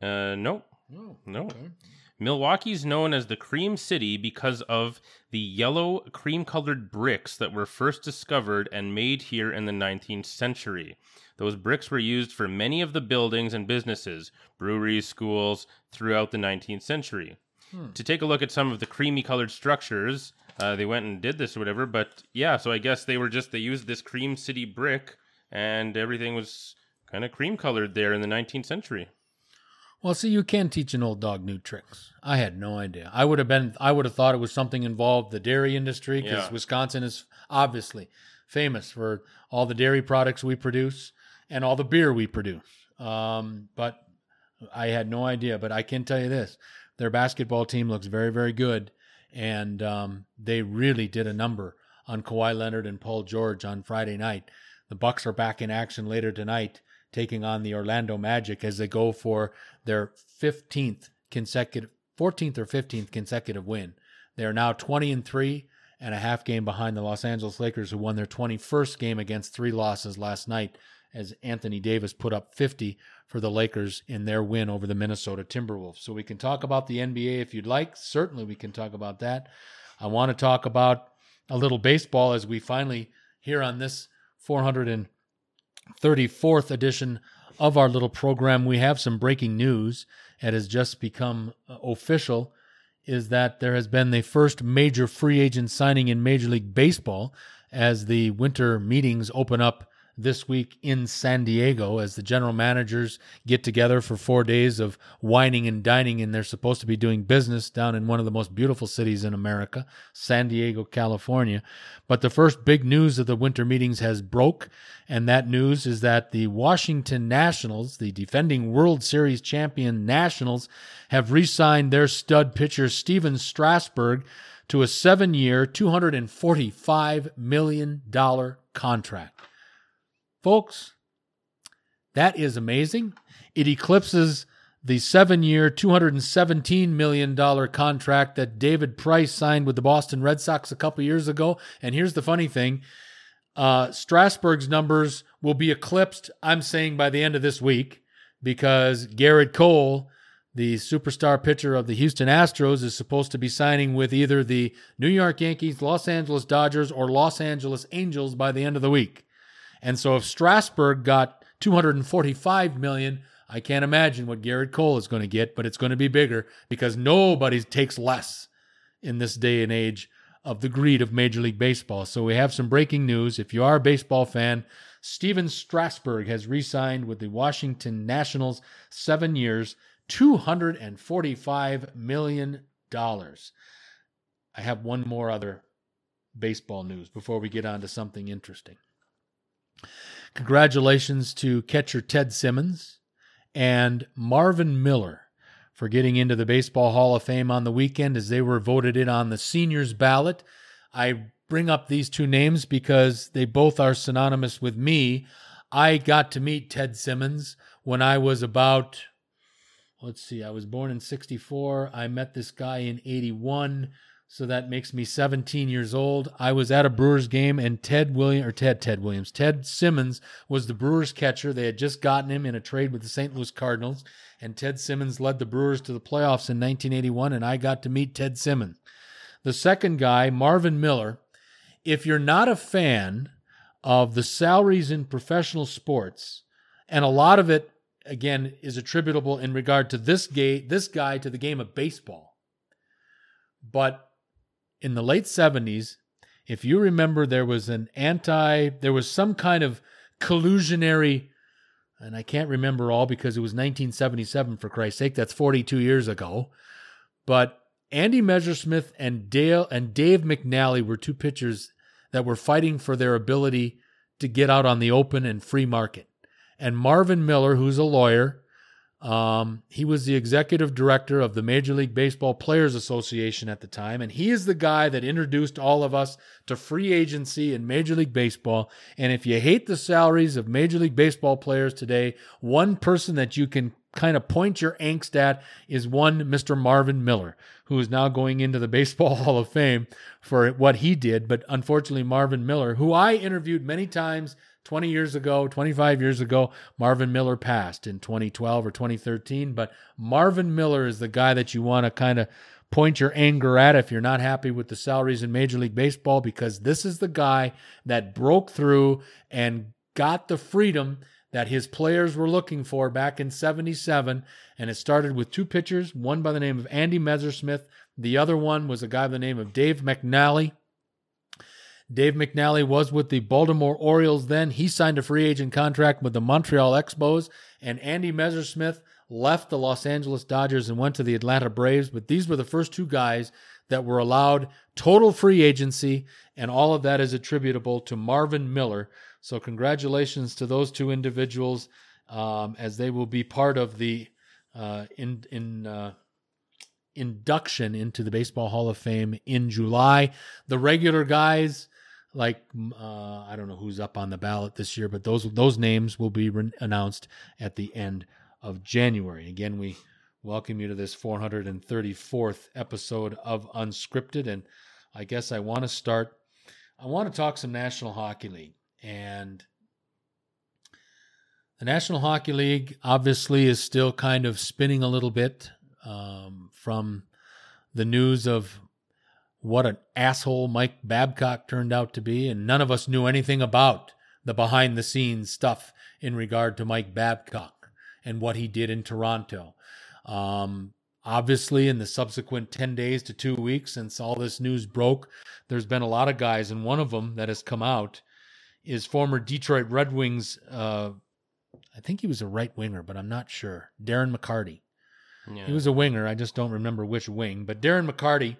Uh, 0.01 0.35
no, 0.35 0.63
Oh, 0.93 1.15
no. 1.25 1.43
okay. 1.43 1.69
Milwaukee's 2.21 2.85
known 2.85 3.15
as 3.15 3.25
the 3.25 3.35
Cream 3.35 3.75
City 3.75 4.15
because 4.15 4.61
of 4.63 5.01
the 5.31 5.39
yellow 5.39 6.01
cream 6.11 6.45
colored 6.45 6.91
bricks 6.91 7.35
that 7.35 7.51
were 7.51 7.65
first 7.65 8.03
discovered 8.03 8.69
and 8.71 8.93
made 8.93 9.23
here 9.23 9.51
in 9.51 9.65
the 9.65 9.71
19th 9.71 10.27
century. 10.27 10.97
Those 11.37 11.55
bricks 11.55 11.89
were 11.89 11.97
used 11.97 12.31
for 12.31 12.47
many 12.47 12.79
of 12.79 12.93
the 12.93 13.01
buildings 13.01 13.55
and 13.55 13.65
businesses, 13.65 14.31
breweries, 14.59 15.07
schools, 15.07 15.65
throughout 15.91 16.29
the 16.29 16.37
19th 16.37 16.83
century. 16.83 17.37
Hmm. 17.71 17.91
To 17.93 18.03
take 18.03 18.21
a 18.21 18.27
look 18.27 18.43
at 18.43 18.51
some 18.51 18.71
of 18.71 18.79
the 18.79 18.85
creamy 18.85 19.23
colored 19.23 19.49
structures, 19.49 20.33
uh, 20.59 20.75
they 20.75 20.85
went 20.85 21.07
and 21.07 21.21
did 21.21 21.39
this 21.39 21.57
or 21.57 21.59
whatever, 21.59 21.87
but 21.87 22.21
yeah, 22.33 22.57
so 22.57 22.71
I 22.71 22.77
guess 22.77 23.03
they 23.03 23.17
were 23.17 23.29
just, 23.29 23.51
they 23.51 23.57
used 23.57 23.87
this 23.87 24.03
Cream 24.03 24.37
City 24.37 24.65
brick 24.65 25.15
and 25.51 25.97
everything 25.97 26.35
was 26.35 26.75
kind 27.11 27.25
of 27.25 27.31
cream 27.31 27.57
colored 27.57 27.95
there 27.95 28.13
in 28.13 28.21
the 28.21 28.27
19th 28.27 28.67
century. 28.67 29.09
Well, 30.03 30.15
see, 30.15 30.29
you 30.29 30.43
can 30.43 30.69
teach 30.69 30.93
an 30.93 31.03
old 31.03 31.19
dog 31.19 31.43
new 31.43 31.59
tricks. 31.59 32.11
I 32.23 32.37
had 32.37 32.57
no 32.59 32.77
idea. 32.77 33.11
I 33.13 33.23
would 33.25 33.37
have 33.39 33.47
been. 33.47 33.75
I 33.79 33.91
would 33.91 34.05
have 34.05 34.15
thought 34.15 34.33
it 34.33 34.39
was 34.39 34.51
something 34.51 34.83
involved 34.83 35.31
the 35.31 35.39
dairy 35.39 35.75
industry 35.75 36.21
because 36.21 36.45
Yeah. 36.45 36.51
Wisconsin 36.51 37.03
is 37.03 37.25
obviously 37.49 38.09
famous 38.47 38.91
for 38.91 39.23
all 39.51 39.65
the 39.65 39.75
dairy 39.75 40.01
products 40.01 40.43
we 40.43 40.55
produce 40.55 41.11
and 41.49 41.63
all 41.63 41.75
the 41.75 41.83
beer 41.83 42.11
we 42.11 42.25
produce. 42.27 42.63
Um, 42.99 43.69
but 43.75 44.03
I 44.73 44.87
had 44.87 45.09
no 45.09 45.25
idea. 45.25 45.59
But 45.59 45.71
I 45.71 45.83
can 45.83 46.03
tell 46.03 46.19
you 46.19 46.29
this: 46.29 46.57
their 46.97 47.11
basketball 47.11 47.65
team 47.65 47.87
looks 47.89 48.07
very, 48.07 48.31
very 48.31 48.53
good, 48.53 48.91
and 49.31 49.83
um, 49.83 50.25
they 50.37 50.63
really 50.63 51.07
did 51.07 51.27
a 51.27 51.33
number 51.33 51.75
on 52.07 52.23
Kawhi 52.23 52.57
Leonard 52.57 52.87
and 52.87 52.99
Paul 52.99 53.21
George 53.23 53.63
on 53.65 53.83
Friday 53.83 54.17
night. 54.17 54.49
The 54.89 54.95
Bucks 54.95 55.25
are 55.27 55.31
back 55.31 55.61
in 55.61 55.69
action 55.71 56.07
later 56.07 56.31
tonight, 56.31 56.81
taking 57.11 57.43
on 57.43 57.63
the 57.63 57.73
Orlando 57.73 58.17
Magic 58.17 58.63
as 58.63 58.77
they 58.77 58.87
go 58.87 59.11
for 59.11 59.51
their 59.85 60.11
15th 60.41 61.09
consecutive 61.29 61.89
14th 62.19 62.57
or 62.57 62.65
15th 62.65 63.11
consecutive 63.11 63.65
win. 63.65 63.93
They 64.35 64.45
are 64.45 64.53
now 64.53 64.73
20 64.73 65.11
and 65.11 65.25
3 65.25 65.65
and 65.99 66.13
a 66.13 66.19
half 66.19 66.43
game 66.43 66.65
behind 66.65 66.95
the 66.95 67.01
Los 67.01 67.25
Angeles 67.25 67.59
Lakers 67.59 67.91
who 67.91 67.97
won 67.97 68.15
their 68.15 68.25
21st 68.25 68.97
game 68.97 69.19
against 69.19 69.53
three 69.53 69.71
losses 69.71 70.17
last 70.17 70.47
night 70.47 70.77
as 71.13 71.33
Anthony 71.43 71.79
Davis 71.79 72.13
put 72.13 72.33
up 72.33 72.55
50 72.55 72.97
for 73.27 73.39
the 73.39 73.51
Lakers 73.51 74.03
in 74.07 74.25
their 74.25 74.43
win 74.43 74.69
over 74.69 74.87
the 74.87 74.95
Minnesota 74.95 75.43
Timberwolves. 75.43 75.97
So 75.97 76.13
we 76.13 76.23
can 76.23 76.37
talk 76.37 76.63
about 76.63 76.87
the 76.87 76.97
NBA 76.97 77.39
if 77.39 77.53
you'd 77.53 77.67
like. 77.67 77.95
Certainly 77.95 78.45
we 78.45 78.55
can 78.55 78.71
talk 78.71 78.93
about 78.93 79.19
that. 79.19 79.47
I 79.99 80.07
want 80.07 80.29
to 80.29 80.39
talk 80.39 80.65
about 80.65 81.09
a 81.49 81.57
little 81.57 81.77
baseball 81.77 82.33
as 82.33 82.47
we 82.47 82.59
finally 82.59 83.11
here 83.39 83.61
on 83.61 83.79
this 83.79 84.07
434th 86.01 86.71
edition 86.71 87.19
of 87.59 87.77
our 87.77 87.89
little 87.89 88.09
program, 88.09 88.65
we 88.65 88.79
have 88.79 88.99
some 88.99 89.17
breaking 89.17 89.55
news. 89.55 90.05
It 90.41 90.53
has 90.53 90.67
just 90.67 90.99
become 90.99 91.53
uh, 91.69 91.77
official 91.83 92.53
is 93.05 93.29
that 93.29 93.59
there 93.59 93.75
has 93.75 93.87
been 93.87 94.11
the 94.11 94.21
first 94.21 94.63
major 94.63 95.07
free 95.07 95.39
agent 95.39 95.71
signing 95.71 96.07
in 96.07 96.21
Major 96.23 96.47
League 96.47 96.73
Baseball 96.73 97.33
as 97.71 98.05
the 98.05 98.31
winter 98.31 98.79
meetings 98.79 99.31
open 99.33 99.61
up 99.61 99.89
this 100.21 100.47
week 100.47 100.77
in 100.81 101.07
San 101.07 101.43
Diego 101.43 101.97
as 101.99 102.15
the 102.15 102.23
general 102.23 102.53
managers 102.53 103.19
get 103.45 103.63
together 103.63 104.01
for 104.01 104.17
four 104.17 104.43
days 104.43 104.79
of 104.79 104.97
whining 105.19 105.67
and 105.67 105.83
dining, 105.83 106.21
and 106.21 106.33
they're 106.33 106.43
supposed 106.43 106.81
to 106.81 106.87
be 106.87 106.95
doing 106.95 107.23
business 107.23 107.69
down 107.69 107.95
in 107.95 108.07
one 108.07 108.19
of 108.19 108.25
the 108.25 108.31
most 108.31 108.55
beautiful 108.55 108.87
cities 108.87 109.23
in 109.23 109.33
America, 109.33 109.85
San 110.13 110.47
Diego, 110.47 110.83
California. 110.83 111.61
But 112.07 112.21
the 112.21 112.29
first 112.29 112.65
big 112.65 112.83
news 112.83 113.19
of 113.19 113.27
the 113.27 113.35
winter 113.35 113.65
meetings 113.65 113.99
has 113.99 114.21
broke, 114.21 114.69
and 115.07 115.27
that 115.27 115.49
news 115.49 115.85
is 115.85 116.01
that 116.01 116.31
the 116.31 116.47
Washington 116.47 117.27
Nationals, 117.27 117.97
the 117.97 118.11
defending 118.11 118.71
World 118.71 119.03
Series 119.03 119.41
champion 119.41 120.05
Nationals, 120.05 120.69
have 121.09 121.31
re-signed 121.31 121.91
their 121.91 122.07
stud 122.07 122.55
pitcher 122.55 122.89
Stephen 122.89 123.37
Strasburg 123.37 124.23
to 124.69 124.81
a 124.81 124.87
seven-year, 124.87 125.65
$245 125.65 127.37
million 127.37 128.01
contract. 128.73 129.41
Folks, 130.43 130.95
that 132.13 132.37
is 132.37 132.57
amazing. 132.57 133.13
It 133.55 133.67
eclipses 133.67 134.45
the 134.83 134.99
seven 134.99 135.43
year, 135.43 135.69
$217 135.69 136.89
million 136.89 137.35
contract 137.67 138.35
that 138.35 138.57
David 138.57 138.97
Price 138.97 139.31
signed 139.31 139.65
with 139.65 139.75
the 139.75 139.81
Boston 139.81 140.23
Red 140.23 140.41
Sox 140.41 140.71
a 140.71 140.75
couple 140.75 141.03
years 141.03 141.27
ago. 141.27 141.57
And 141.81 141.93
here's 141.93 142.13
the 142.13 142.21
funny 142.21 142.47
thing 142.47 142.81
uh, 143.55 143.91
Strasburg's 143.91 144.67
numbers 144.67 145.23
will 145.41 145.53
be 145.53 145.71
eclipsed, 145.71 146.31
I'm 146.41 146.61
saying, 146.61 146.97
by 146.97 147.09
the 147.09 147.23
end 147.23 147.35
of 147.35 147.41
this 147.41 147.61
week 147.61 148.01
because 148.43 149.07
Gerrit 149.07 149.53
Cole, 149.53 150.09
the 150.53 150.75
superstar 150.75 151.41
pitcher 151.41 151.75
of 151.75 151.87
the 151.87 151.95
Houston 151.95 152.27
Astros, 152.27 152.83
is 152.83 152.95
supposed 152.95 153.31
to 153.31 153.37
be 153.37 153.47
signing 153.47 153.93
with 153.93 154.13
either 154.13 154.43
the 154.43 154.73
New 154.97 155.07
York 155.07 155.41
Yankees, 155.41 155.81
Los 155.81 156.07
Angeles 156.07 156.45
Dodgers, 156.45 156.91
or 156.91 157.07
Los 157.07 157.39
Angeles 157.39 157.85
Angels 157.91 158.35
by 158.35 158.51
the 158.51 158.63
end 158.63 158.75
of 158.75 158.81
the 158.81 158.89
week. 158.89 159.25
And 159.81 159.97
so 159.97 160.15
if 160.15 160.23
Strasburg 160.23 161.03
got 161.03 161.43
245 161.59 162.77
million, 162.77 163.21
I 163.49 163.59
can't 163.59 163.83
imagine 163.83 164.27
what 164.27 164.41
Gerrit 164.41 164.71
Cole 164.71 164.97
is 164.97 165.07
going 165.07 165.21
to 165.21 165.27
get, 165.27 165.55
but 165.55 165.65
it's 165.65 165.77
going 165.77 165.89
to 165.89 165.95
be 165.97 166.07
bigger 166.07 166.47
because 166.69 166.95
nobody 166.95 167.61
takes 167.61 167.97
less 167.97 168.47
in 169.01 169.17
this 169.17 169.35
day 169.35 169.63
and 169.63 169.71
age 169.71 170.09
of 170.43 170.61
the 170.61 170.69
greed 170.69 171.01
of 171.01 171.11
Major 171.11 171.41
League 171.41 171.59
Baseball. 171.59 172.05
So 172.05 172.23
we 172.23 172.35
have 172.35 172.53
some 172.53 172.69
breaking 172.69 173.05
news. 173.05 173.39
If 173.39 173.53
you 173.53 173.63
are 173.63 173.75
a 173.75 173.79
baseball 173.79 174.25
fan, 174.25 174.65
Stephen 175.01 175.49
Strasburg 175.49 176.27
has 176.27 176.47
re 176.47 176.61
signed 176.61 177.05
with 177.05 177.19
the 177.19 177.27
Washington 177.27 178.05
Nationals 178.05 178.61
seven 178.89 179.35
years, 179.35 179.75
$245 180.09 181.95
million. 181.95 182.61
I 182.93 184.61
have 184.61 184.83
one 184.83 185.01
more 185.07 185.31
other 185.31 185.63
baseball 186.37 186.83
news 186.83 187.09
before 187.09 187.39
we 187.39 187.49
get 187.49 187.65
on 187.65 187.81
to 187.81 187.87
something 187.87 188.27
interesting. 188.27 188.77
Congratulations 190.33 191.33
to 191.35 191.61
catcher 191.63 192.01
Ted 192.01 192.31
Simmons 192.31 192.99
and 193.53 194.07
Marvin 194.15 194.81
Miller 194.81 195.21
for 195.73 195.89
getting 195.89 196.15
into 196.15 196.35
the 196.35 196.45
Baseball 196.45 196.93
Hall 196.93 197.15
of 197.15 197.23
Fame 197.23 197.51
on 197.51 197.65
the 197.65 197.71
weekend 197.71 198.15
as 198.15 198.29
they 198.29 198.41
were 198.41 198.59
voted 198.59 198.95
in 198.95 199.09
on 199.09 199.29
the 199.29 199.37
seniors 199.37 199.93
ballot. 199.93 200.41
I 200.93 201.25
bring 201.49 201.69
up 201.69 201.87
these 201.87 202.09
two 202.09 202.27
names 202.27 202.63
because 202.63 203.29
they 203.29 203.43
both 203.43 203.77
are 203.77 203.93
synonymous 203.93 204.61
with 204.61 204.77
me. 204.77 205.25
I 205.69 205.97
got 205.97 206.31
to 206.31 206.39
meet 206.39 206.69
Ted 206.69 206.95
Simmons 206.95 207.57
when 207.83 208.01
I 208.01 208.17
was 208.17 208.41
about, 208.41 209.01
let's 210.01 210.21
see, 210.21 210.43
I 210.43 210.51
was 210.51 210.65
born 210.65 210.91
in 210.91 211.01
64. 211.01 211.89
I 211.93 212.07
met 212.07 212.33
this 212.33 212.51
guy 212.51 212.79
in 212.79 213.01
81. 213.03 213.89
So 214.33 214.45
that 214.45 214.69
makes 214.69 214.93
me 214.93 215.03
17 215.03 215.67
years 215.67 215.93
old. 215.93 216.31
I 216.39 216.53
was 216.53 216.71
at 216.71 216.85
a 216.85 216.89
Brewers 216.89 217.27
game 217.27 217.59
and 217.59 217.83
Ted 217.83 218.15
Williams 218.15 218.47
or 218.47 218.53
Ted 218.53 218.79
Ted 218.79 219.03
Williams, 219.03 219.29
Ted 219.29 219.65
Simmons 219.65 220.21
was 220.47 220.67
the 220.67 220.73
Brewers 220.73 221.11
catcher. 221.11 221.51
They 221.51 221.65
had 221.65 221.77
just 221.77 222.01
gotten 222.01 222.31
him 222.31 222.45
in 222.45 222.55
a 222.55 222.61
trade 222.61 222.93
with 222.93 223.01
the 223.01 223.09
St. 223.09 223.35
Louis 223.35 223.51
Cardinals 223.51 224.05
and 224.39 224.55
Ted 224.55 224.79
Simmons 224.79 225.19
led 225.19 225.37
the 225.37 225.45
Brewers 225.45 225.81
to 225.81 225.91
the 225.91 225.99
playoffs 225.99 226.47
in 226.49 226.61
1981 226.61 227.33
and 227.33 227.43
I 227.43 227.57
got 227.57 227.83
to 227.83 227.89
meet 227.89 228.15
Ted 228.15 228.37
Simmons. 228.37 228.79
The 229.43 229.51
second 229.51 229.99
guy, 229.99 230.29
Marvin 230.29 230.79
Miller, 230.79 231.19
if 231.83 232.05
you're 232.05 232.17
not 232.17 232.47
a 232.47 232.55
fan 232.55 233.27
of 233.83 234.15
the 234.15 234.23
salaries 234.23 234.91
in 234.91 235.03
professional 235.03 235.65
sports 235.65 236.43
and 236.87 237.03
a 237.03 237.09
lot 237.09 237.37
of 237.37 237.49
it 237.49 237.69
again 238.05 238.53
is 238.61 238.77
attributable 238.77 239.37
in 239.37 239.51
regard 239.51 239.89
to 239.89 239.97
this 239.97 240.25
gay 240.25 240.61
this 240.61 240.87
guy 240.87 241.17
to 241.17 241.29
the 241.29 241.37
game 241.37 241.59
of 241.59 241.75
baseball. 241.75 242.37
But 243.69 244.07
in 244.81 244.95
the 244.95 245.03
late 245.03 245.25
70s, 245.25 245.97
if 246.47 246.65
you 246.65 246.79
remember, 246.79 247.25
there 247.25 247.45
was 247.45 247.69
an 247.69 247.89
anti, 247.95 248.69
there 248.69 248.93
was 248.93 249.09
some 249.09 249.35
kind 249.35 249.63
of 249.63 249.81
collusionary, 250.19 251.29
and 251.99 252.15
I 252.15 252.23
can't 252.23 252.49
remember 252.49 252.91
all 252.91 253.05
because 253.05 253.37
it 253.37 253.41
was 253.41 253.51
1977, 253.51 254.57
for 254.57 254.69
Christ's 254.69 254.99
sake, 254.99 255.15
that's 255.15 255.33
42 255.33 255.79
years 255.79 256.07
ago. 256.07 256.49
But 257.25 257.59
Andy 257.91 258.21
Messersmith 258.21 258.91
and 258.97 259.29
Dale 259.29 259.67
and 259.69 259.93
Dave 259.93 260.21
McNally 260.21 260.85
were 260.85 260.97
two 260.97 261.13
pitchers 261.13 261.73
that 262.11 262.25
were 262.25 262.35
fighting 262.35 262.77
for 262.77 262.95
their 262.95 263.15
ability 263.15 263.79
to 264.19 264.27
get 264.27 264.49
out 264.49 264.65
on 264.65 264.79
the 264.79 264.91
open 264.91 265.25
and 265.25 265.43
free 265.43 265.65
market. 265.65 266.07
And 266.59 266.77
Marvin 266.77 267.25
Miller, 267.25 267.55
who's 267.55 267.77
a 267.77 267.83
lawyer, 267.83 268.40
um, 269.01 269.63
he 269.67 269.83
was 269.83 270.05
the 270.05 270.13
executive 270.13 270.75
director 270.75 271.19
of 271.19 271.33
the 271.33 271.41
Major 271.41 271.73
League 271.73 271.95
Baseball 271.95 272.35
Players 272.35 272.75
Association 272.75 273.49
at 273.49 273.59
the 273.59 273.67
time, 273.67 273.99
and 273.99 274.11
he 274.11 274.29
is 274.29 274.45
the 274.45 274.53
guy 274.53 274.89
that 274.89 275.03
introduced 275.03 275.57
all 275.57 275.83
of 275.83 275.95
us 275.95 276.17
to 276.45 276.55
free 276.55 276.93
agency 276.93 277.53
in 277.53 277.65
Major 277.65 277.95
League 277.95 278.13
Baseball. 278.13 278.69
And 278.99 279.11
if 279.11 279.25
you 279.25 279.39
hate 279.39 279.65
the 279.65 279.77
salaries 279.77 280.37
of 280.37 280.47
Major 280.47 280.77
League 280.77 280.95
Baseball 280.95 281.35
players 281.35 281.73
today, 281.73 282.15
one 282.41 282.75
person 282.75 283.15
that 283.15 283.35
you 283.35 283.47
can 283.47 283.73
kind 283.95 284.15
of 284.15 284.27
point 284.27 284.61
your 284.61 284.77
angst 284.79 285.15
at 285.15 285.41
is 285.67 285.87
one 285.87 286.19
Mr. 286.25 286.55
Marvin 286.55 287.03
Miller, 287.03 287.35
who 287.65 287.79
is 287.79 287.89
now 287.89 288.07
going 288.07 288.39
into 288.39 288.59
the 288.59 288.67
Baseball 288.67 289.15
Hall 289.15 289.39
of 289.39 289.49
Fame 289.49 289.87
for 290.21 290.49
what 290.51 290.77
he 290.77 290.93
did. 290.93 291.27
But 291.27 291.43
unfortunately, 291.49 292.03
Marvin 292.03 292.45
Miller, 292.45 292.75
who 292.75 292.93
I 292.93 293.15
interviewed 293.15 293.65
many 293.65 293.87
times 293.87 294.35
20 294.63 294.89
years 294.89 295.15
ago, 295.15 295.47
25 295.47 296.01
years 296.01 296.21
ago, 296.21 296.51
Marvin 296.77 297.11
Miller 297.11 297.35
passed 297.35 297.87
in 297.87 297.99
2012 297.99 298.65
or 298.65 298.71
2013. 298.71 299.53
But 299.53 299.71
Marvin 299.97 300.55
Miller 300.55 300.85
is 300.85 300.99
the 300.99 301.07
guy 301.07 301.33
that 301.33 301.53
you 301.53 301.61
want 301.61 301.85
to 301.85 301.91
kind 301.91 302.19
of 302.19 302.27
point 302.71 302.99
your 302.99 303.11
anger 303.15 303.57
at 303.57 303.75
if 303.75 303.91
you're 303.91 304.01
not 304.01 304.21
happy 304.21 304.49
with 304.49 304.69
the 304.69 304.75
salaries 304.75 305.23
in 305.23 305.31
Major 305.31 305.57
League 305.57 305.75
Baseball, 305.75 306.21
because 306.21 306.59
this 306.59 306.85
is 306.85 306.99
the 306.99 307.07
guy 307.07 307.53
that 307.85 308.15
broke 308.15 308.51
through 308.51 309.01
and 309.29 309.73
got 309.93 310.27
the 310.27 310.37
freedom 310.37 310.99
that 311.31 311.47
his 311.47 311.67
players 311.67 312.15
were 312.15 312.29
looking 312.29 312.63
for 312.63 312.89
back 312.89 313.19
in 313.19 313.31
77. 313.31 314.23
And 314.57 314.69
it 314.69 314.75
started 314.75 315.15
with 315.15 315.31
two 315.31 315.45
pitchers, 315.45 315.95
one 315.95 316.21
by 316.21 316.31
the 316.31 316.39
name 316.39 316.59
of 316.59 316.67
Andy 316.69 316.99
Messersmith. 316.99 317.65
The 317.97 318.17
other 318.17 318.37
one 318.37 318.67
was 318.67 318.83
a 318.83 318.87
guy 318.87 319.07
by 319.07 319.13
the 319.13 319.19
name 319.19 319.39
of 319.39 319.53
Dave 319.53 319.81
McNally. 319.81 320.51
Dave 321.93 322.13
McNally 322.13 322.65
was 322.65 322.91
with 322.91 323.09
the 323.09 323.19
Baltimore 323.19 323.75
Orioles 323.75 324.27
then. 324.27 324.51
He 324.51 324.67
signed 324.67 324.97
a 324.97 325.03
free 325.03 325.25
agent 325.25 325.51
contract 325.51 326.01
with 326.01 326.13
the 326.13 326.21
Montreal 326.21 326.71
Expos, 326.73 327.29
and 327.61 327.79
Andy 327.79 328.11
Messersmith 328.11 328.81
left 329.09 329.49
the 329.49 329.57
Los 329.57 329.85
Angeles 329.85 330.23
Dodgers 330.23 330.69
and 330.69 330.77
went 330.77 330.95
to 330.95 331.03
the 331.03 331.15
Atlanta 331.15 331.49
Braves. 331.49 331.89
But 331.89 332.07
these 332.07 332.27
were 332.27 332.37
the 332.37 332.45
first 332.45 332.71
two 332.71 332.85
guys 332.85 333.31
that 333.69 333.83
were 333.83 333.97
allowed 333.97 334.47
total 334.75 335.11
free 335.11 335.41
agency, 335.41 336.05
and 336.37 336.49
all 336.49 336.73
of 336.73 336.83
that 336.83 337.01
is 337.01 337.13
attributable 337.13 337.81
to 337.81 337.95
Marvin 337.95 338.53
Miller. 338.53 338.89
So, 339.19 339.39
congratulations 339.39 340.35
to 340.35 340.45
those 340.45 340.71
two 340.71 340.91
individuals 340.91 341.67
um, 342.09 342.55
as 342.57 342.77
they 342.77 342.89
will 342.89 343.05
be 343.05 343.23
part 343.23 343.57
of 343.57 343.77
the 343.77 344.07
uh, 344.55 344.85
in 344.97 345.25
in. 345.31 345.67
Uh, 345.67 345.93
induction 346.95 347.73
into 347.73 348.03
the 348.03 348.11
Baseball 348.11 348.49
Hall 348.49 348.69
of 348.69 348.77
Fame 348.77 349.17
in 349.25 349.49
July. 349.49 350.11
The 350.47 350.59
regular 350.59 351.05
guys, 351.05 351.69
like 352.13 352.43
uh, 352.79 353.25
I 353.27 353.35
don't 353.35 353.47
know 353.47 353.55
who's 353.55 353.79
up 353.79 353.97
on 353.97 354.09
the 354.09 354.17
ballot 354.17 354.55
this 354.55 354.77
year, 354.77 354.87
but 354.87 355.03
those 355.03 355.31
those 355.33 355.57
names 355.57 355.97
will 355.97 356.09
be 356.09 356.29
re- 356.29 356.51
announced 356.59 357.07
at 357.39 357.55
the 357.55 357.75
end 357.75 358.05
of 358.41 358.63
January. 358.63 359.29
Again, 359.29 359.57
we 359.57 359.77
welcome 360.23 360.59
you 360.59 360.67
to 360.67 360.75
this 360.75 360.95
434th 360.95 362.49
episode 362.55 363.17
of 363.23 363.51
Unscripted, 363.53 364.27
and 364.27 364.43
I 364.93 365.03
guess 365.03 365.31
I 365.31 365.39
want 365.39 365.61
to 365.61 365.67
start. 365.67 366.17
I 366.79 366.87
want 366.87 367.11
to 367.11 367.15
talk 367.15 367.37
some 367.37 367.51
National 367.51 367.93
Hockey 367.93 368.29
League, 368.29 368.55
and 368.83 369.43
the 371.59 371.65
National 371.65 371.99
Hockey 371.99 372.33
League 372.33 372.77
obviously 372.83 373.45
is 373.45 373.63
still 373.63 373.93
kind 373.93 374.25
of 374.25 374.39
spinning 374.39 374.83
a 374.83 374.87
little 374.87 375.11
bit 375.11 375.49
um, 375.85 376.49
from 376.53 377.03
the 377.73 377.85
news 377.85 378.27
of 378.27 378.59
what 379.41 379.65
an 379.65 379.77
asshole 379.95 380.47
Mike 380.47 380.75
Babcock 380.83 381.47
turned 381.47 381.73
out 381.73 381.93
to 381.93 382.01
be, 382.01 382.27
and 382.29 382.45
none 382.45 382.61
of 382.61 382.71
us 382.71 382.87
knew 382.87 383.05
anything 383.07 383.41
about 383.41 383.91
the 384.23 384.33
behind 384.33 384.77
the 384.77 384.83
scenes 384.83 385.31
stuff 385.31 385.73
in 385.99 386.15
regard 386.15 386.55
to 386.57 386.65
Mike 386.65 386.93
Babcock 386.93 387.69
and 388.05 388.21
what 388.21 388.35
he 388.35 388.47
did 388.47 388.69
in 388.69 388.83
Toronto. 388.83 389.55
Um, 390.05 390.73
obviously, 391.03 391.67
in 391.67 391.79
the 391.79 391.87
subsequent 391.87 392.51
10 392.51 392.75
days 392.75 393.01
to 393.03 393.13
two 393.13 393.35
weeks 393.35 393.73
since 393.73 393.99
all 393.99 394.15
this 394.15 394.39
news 394.39 394.65
broke, 394.65 395.09
there's 395.47 395.65
been 395.65 395.81
a 395.81 395.87
lot 395.87 396.07
of 396.07 396.17
guys, 396.17 396.51
and 396.51 396.63
one 396.63 396.79
of 396.79 396.91
them 396.91 397.15
that 397.15 397.29
has 397.29 397.41
come 397.41 397.63
out 397.63 398.01
is 398.63 398.85
former 398.85 399.19
Detroit 399.19 399.67
Red 399.69 399.91
Wings. 399.91 400.37
Uh, 400.49 400.91
I 401.75 401.79
think 401.81 402.01
he 402.01 402.07
was 402.07 402.21
a 402.21 402.27
right 402.27 402.55
winger, 402.55 402.83
but 402.83 402.95
I'm 402.95 403.09
not 403.09 403.29
sure. 403.31 403.71
Darren 403.83 404.15
McCarty. 404.15 404.61
Yeah. 405.31 405.45
He 405.45 405.53
was 405.53 405.67
a 405.67 405.71
winger. 405.71 406.07
I 406.07 406.15
just 406.15 406.35
don't 406.35 406.51
remember 406.51 406.85
which 406.85 407.09
wing. 407.09 407.45
But 407.45 407.61
Darren 407.61 407.89
McCarty 407.89 408.37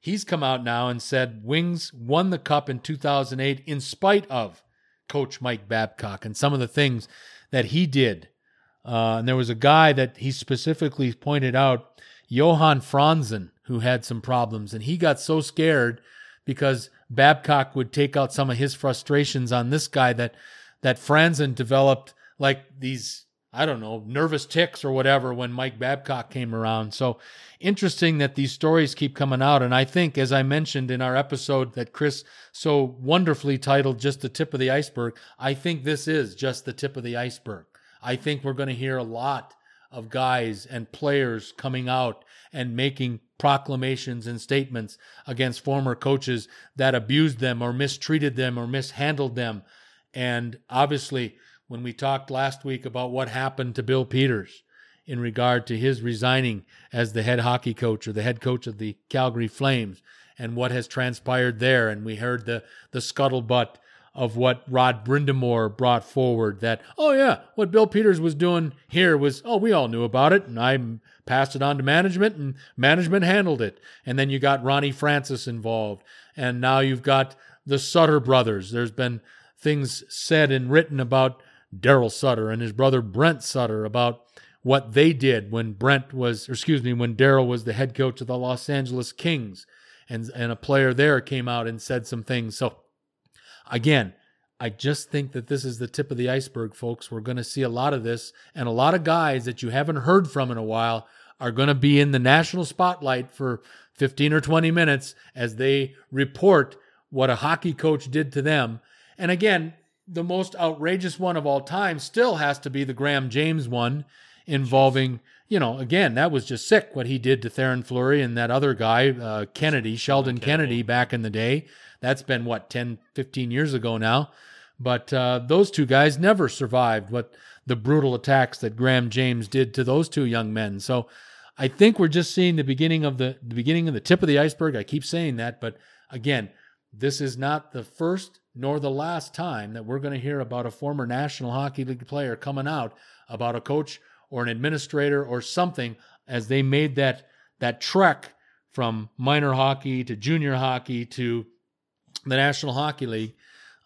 He's 0.00 0.24
come 0.24 0.42
out 0.42 0.62
now 0.62 0.88
and 0.88 1.02
said 1.02 1.42
Wings 1.44 1.92
won 1.92 2.30
the 2.30 2.38
cup 2.38 2.68
in 2.68 2.78
2008 2.78 3.62
in 3.66 3.80
spite 3.80 4.30
of 4.30 4.62
Coach 5.08 5.40
Mike 5.40 5.68
Babcock 5.68 6.24
and 6.24 6.36
some 6.36 6.52
of 6.52 6.60
the 6.60 6.68
things 6.68 7.08
that 7.50 7.66
he 7.66 7.86
did. 7.86 8.28
Uh, 8.84 9.16
and 9.18 9.28
there 9.28 9.36
was 9.36 9.50
a 9.50 9.54
guy 9.54 9.92
that 9.92 10.18
he 10.18 10.30
specifically 10.30 11.12
pointed 11.12 11.56
out, 11.56 12.00
Johan 12.28 12.80
Franzen, 12.80 13.50
who 13.64 13.80
had 13.80 14.04
some 14.04 14.20
problems. 14.20 14.72
And 14.72 14.84
he 14.84 14.96
got 14.96 15.18
so 15.18 15.40
scared 15.40 16.00
because 16.44 16.90
Babcock 17.10 17.74
would 17.74 17.92
take 17.92 18.16
out 18.16 18.32
some 18.32 18.50
of 18.50 18.56
his 18.56 18.74
frustrations 18.74 19.52
on 19.52 19.70
this 19.70 19.88
guy 19.88 20.12
that 20.14 20.34
that 20.80 20.96
Franzen 20.96 21.54
developed 21.54 22.14
like 22.38 22.64
these 22.78 23.26
I 23.52 23.64
don't 23.64 23.80
know, 23.80 24.04
nervous 24.06 24.44
ticks 24.44 24.84
or 24.84 24.92
whatever 24.92 25.32
when 25.32 25.52
Mike 25.52 25.78
Babcock 25.78 26.30
came 26.30 26.54
around. 26.54 26.92
So 26.92 27.18
interesting 27.60 28.18
that 28.18 28.34
these 28.34 28.52
stories 28.52 28.94
keep 28.94 29.16
coming 29.16 29.40
out. 29.40 29.62
And 29.62 29.74
I 29.74 29.84
think, 29.84 30.18
as 30.18 30.32
I 30.32 30.42
mentioned 30.42 30.90
in 30.90 31.00
our 31.00 31.16
episode 31.16 31.72
that 31.72 31.94
Chris 31.94 32.24
so 32.52 32.96
wonderfully 33.00 33.56
titled 33.56 34.00
Just 34.00 34.20
the 34.20 34.28
Tip 34.28 34.52
of 34.52 34.60
the 34.60 34.70
Iceberg, 34.70 35.16
I 35.38 35.54
think 35.54 35.82
this 35.82 36.06
is 36.06 36.34
just 36.34 36.66
the 36.66 36.74
tip 36.74 36.96
of 36.96 37.04
the 37.04 37.16
iceberg. 37.16 37.64
I 38.02 38.16
think 38.16 38.44
we're 38.44 38.52
going 38.52 38.68
to 38.68 38.74
hear 38.74 38.98
a 38.98 39.02
lot 39.02 39.54
of 39.90 40.10
guys 40.10 40.66
and 40.66 40.92
players 40.92 41.52
coming 41.56 41.88
out 41.88 42.24
and 42.52 42.76
making 42.76 43.20
proclamations 43.38 44.26
and 44.26 44.40
statements 44.40 44.98
against 45.26 45.64
former 45.64 45.94
coaches 45.94 46.48
that 46.76 46.94
abused 46.94 47.38
them 47.38 47.62
or 47.62 47.72
mistreated 47.72 48.36
them 48.36 48.58
or 48.58 48.66
mishandled 48.66 49.36
them. 49.36 49.62
And 50.12 50.58
obviously, 50.68 51.36
when 51.68 51.82
we 51.82 51.92
talked 51.92 52.30
last 52.30 52.64
week 52.64 52.84
about 52.84 53.10
what 53.10 53.28
happened 53.28 53.74
to 53.76 53.82
Bill 53.82 54.04
Peters 54.04 54.62
in 55.06 55.20
regard 55.20 55.66
to 55.66 55.76
his 55.76 56.02
resigning 56.02 56.64
as 56.92 57.12
the 57.12 57.22
head 57.22 57.40
hockey 57.40 57.74
coach 57.74 58.08
or 58.08 58.12
the 58.12 58.22
head 58.22 58.40
coach 58.40 58.66
of 58.66 58.78
the 58.78 58.96
Calgary 59.08 59.48
Flames 59.48 60.02
and 60.38 60.56
what 60.56 60.70
has 60.70 60.88
transpired 60.88 61.60
there. 61.60 61.88
And 61.88 62.04
we 62.04 62.16
heard 62.16 62.46
the, 62.46 62.64
the 62.90 62.98
scuttlebutt 62.98 63.76
of 64.14 64.36
what 64.36 64.64
Rod 64.66 65.04
Brind'Amour 65.04 65.76
brought 65.76 66.04
forward 66.04 66.60
that, 66.60 66.80
oh, 66.96 67.12
yeah, 67.12 67.40
what 67.54 67.70
Bill 67.70 67.86
Peters 67.86 68.20
was 68.20 68.34
doing 68.34 68.72
here 68.88 69.16
was, 69.16 69.42
oh, 69.44 69.58
we 69.58 69.72
all 69.72 69.88
knew 69.88 70.02
about 70.02 70.32
it. 70.32 70.46
And 70.46 70.58
I 70.58 70.78
passed 71.26 71.54
it 71.54 71.62
on 71.62 71.76
to 71.76 71.82
management 71.82 72.36
and 72.36 72.54
management 72.76 73.24
handled 73.24 73.60
it. 73.60 73.78
And 74.06 74.18
then 74.18 74.30
you 74.30 74.38
got 74.38 74.64
Ronnie 74.64 74.90
Francis 74.90 75.46
involved. 75.46 76.02
And 76.36 76.60
now 76.60 76.80
you've 76.80 77.02
got 77.02 77.36
the 77.66 77.78
Sutter 77.78 78.20
brothers. 78.20 78.72
There's 78.72 78.90
been 78.90 79.20
things 79.58 80.04
said 80.08 80.50
and 80.50 80.70
written 80.70 81.00
about 81.00 81.42
Daryl 81.76 82.10
Sutter 82.10 82.50
and 82.50 82.62
his 82.62 82.72
brother 82.72 83.02
Brent 83.02 83.42
Sutter 83.42 83.84
about 83.84 84.22
what 84.62 84.92
they 84.92 85.12
did 85.12 85.50
when 85.50 85.72
Brent 85.72 86.12
was, 86.12 86.48
excuse 86.48 86.82
me, 86.82 86.92
when 86.92 87.14
Daryl 87.14 87.46
was 87.46 87.64
the 87.64 87.72
head 87.72 87.94
coach 87.94 88.20
of 88.20 88.26
the 88.26 88.38
Los 88.38 88.68
Angeles 88.68 89.12
Kings, 89.12 89.66
and 90.08 90.30
and 90.34 90.50
a 90.50 90.56
player 90.56 90.92
there 90.92 91.20
came 91.20 91.48
out 91.48 91.66
and 91.66 91.80
said 91.80 92.06
some 92.06 92.22
things. 92.22 92.56
So 92.56 92.76
again, 93.70 94.14
I 94.60 94.70
just 94.70 95.10
think 95.10 95.32
that 95.32 95.46
this 95.46 95.64
is 95.64 95.78
the 95.78 95.86
tip 95.86 96.10
of 96.10 96.16
the 96.16 96.28
iceberg, 96.28 96.74
folks. 96.74 97.10
We're 97.10 97.20
going 97.20 97.36
to 97.36 97.44
see 97.44 97.62
a 97.62 97.68
lot 97.68 97.94
of 97.94 98.02
this, 98.02 98.32
and 98.54 98.66
a 98.66 98.72
lot 98.72 98.94
of 98.94 99.04
guys 99.04 99.44
that 99.44 99.62
you 99.62 99.70
haven't 99.70 99.96
heard 99.96 100.28
from 100.28 100.50
in 100.50 100.58
a 100.58 100.62
while 100.62 101.06
are 101.40 101.52
going 101.52 101.68
to 101.68 101.74
be 101.74 102.00
in 102.00 102.10
the 102.10 102.18
national 102.18 102.64
spotlight 102.64 103.30
for 103.30 103.62
15 103.94 104.32
or 104.32 104.40
20 104.40 104.70
minutes 104.72 105.14
as 105.34 105.56
they 105.56 105.94
report 106.10 106.76
what 107.10 107.30
a 107.30 107.36
hockey 107.36 107.72
coach 107.72 108.10
did 108.10 108.32
to 108.32 108.42
them. 108.42 108.80
And 109.16 109.30
again, 109.30 109.74
the 110.10 110.24
most 110.24 110.56
outrageous 110.56 111.18
one 111.18 111.36
of 111.36 111.46
all 111.46 111.60
time 111.60 111.98
still 111.98 112.36
has 112.36 112.58
to 112.60 112.70
be 112.70 112.84
the 112.84 112.94
Graham 112.94 113.28
James 113.28 113.68
one 113.68 114.04
involving, 114.46 115.20
you 115.48 115.58
know, 115.58 115.78
again, 115.78 116.14
that 116.14 116.30
was 116.30 116.46
just 116.46 116.66
sick 116.66 116.90
what 116.94 117.06
he 117.06 117.18
did 117.18 117.42
to 117.42 117.50
Theoren 117.50 117.84
Fleury 117.84 118.22
and 118.22 118.36
that 118.36 118.50
other 118.50 118.72
guy, 118.72 119.10
uh, 119.10 119.44
Kennedy, 119.52 119.96
Sheldon 119.96 120.38
Kennedy. 120.38 120.48
Kennedy, 120.48 120.82
back 120.82 121.12
in 121.12 121.22
the 121.22 121.30
day. 121.30 121.66
That's 122.00 122.22
been, 122.22 122.44
what, 122.44 122.70
10, 122.70 122.98
15 123.14 123.50
years 123.50 123.74
ago 123.74 123.98
now. 123.98 124.30
But 124.80 125.12
uh, 125.12 125.40
those 125.46 125.70
two 125.70 125.84
guys 125.84 126.18
never 126.18 126.48
survived 126.48 127.10
what 127.10 127.34
the 127.66 127.76
brutal 127.76 128.14
attacks 128.14 128.58
that 128.58 128.76
Graham 128.76 129.10
James 129.10 129.46
did 129.46 129.74
to 129.74 129.84
those 129.84 130.08
two 130.08 130.24
young 130.24 130.54
men. 130.54 130.80
So 130.80 131.08
I 131.58 131.68
think 131.68 131.98
we're 131.98 132.08
just 132.08 132.34
seeing 132.34 132.56
the 132.56 132.64
beginning 132.64 133.04
of 133.04 133.18
the, 133.18 133.36
the 133.42 133.54
beginning 133.54 133.88
of 133.88 133.94
the 133.94 134.00
tip 134.00 134.22
of 134.22 134.28
the 134.28 134.38
iceberg. 134.38 134.74
I 134.74 134.84
keep 134.84 135.04
saying 135.04 135.36
that, 135.36 135.60
but 135.60 135.76
again, 136.10 136.50
this 136.98 137.20
is 137.20 137.38
not 137.38 137.72
the 137.72 137.84
first 137.84 138.40
nor 138.54 138.80
the 138.80 138.90
last 138.90 139.34
time 139.34 139.72
that 139.74 139.84
we're 139.84 140.00
going 140.00 140.14
to 140.14 140.20
hear 140.20 140.40
about 140.40 140.66
a 140.66 140.70
former 140.70 141.06
National 141.06 141.52
Hockey 141.52 141.84
League 141.84 142.06
player 142.06 142.34
coming 142.34 142.66
out 142.66 142.94
about 143.28 143.54
a 143.54 143.60
coach 143.60 144.00
or 144.30 144.42
an 144.42 144.48
administrator 144.48 145.24
or 145.24 145.40
something 145.40 145.96
as 146.26 146.48
they 146.48 146.62
made 146.62 146.96
that 146.96 147.28
that 147.60 147.80
trek 147.80 148.34
from 148.72 149.08
minor 149.16 149.52
hockey 149.52 150.04
to 150.04 150.16
junior 150.16 150.54
hockey 150.54 151.04
to 151.04 151.46
the 152.26 152.36
National 152.36 152.72
Hockey 152.72 153.06
League 153.06 153.34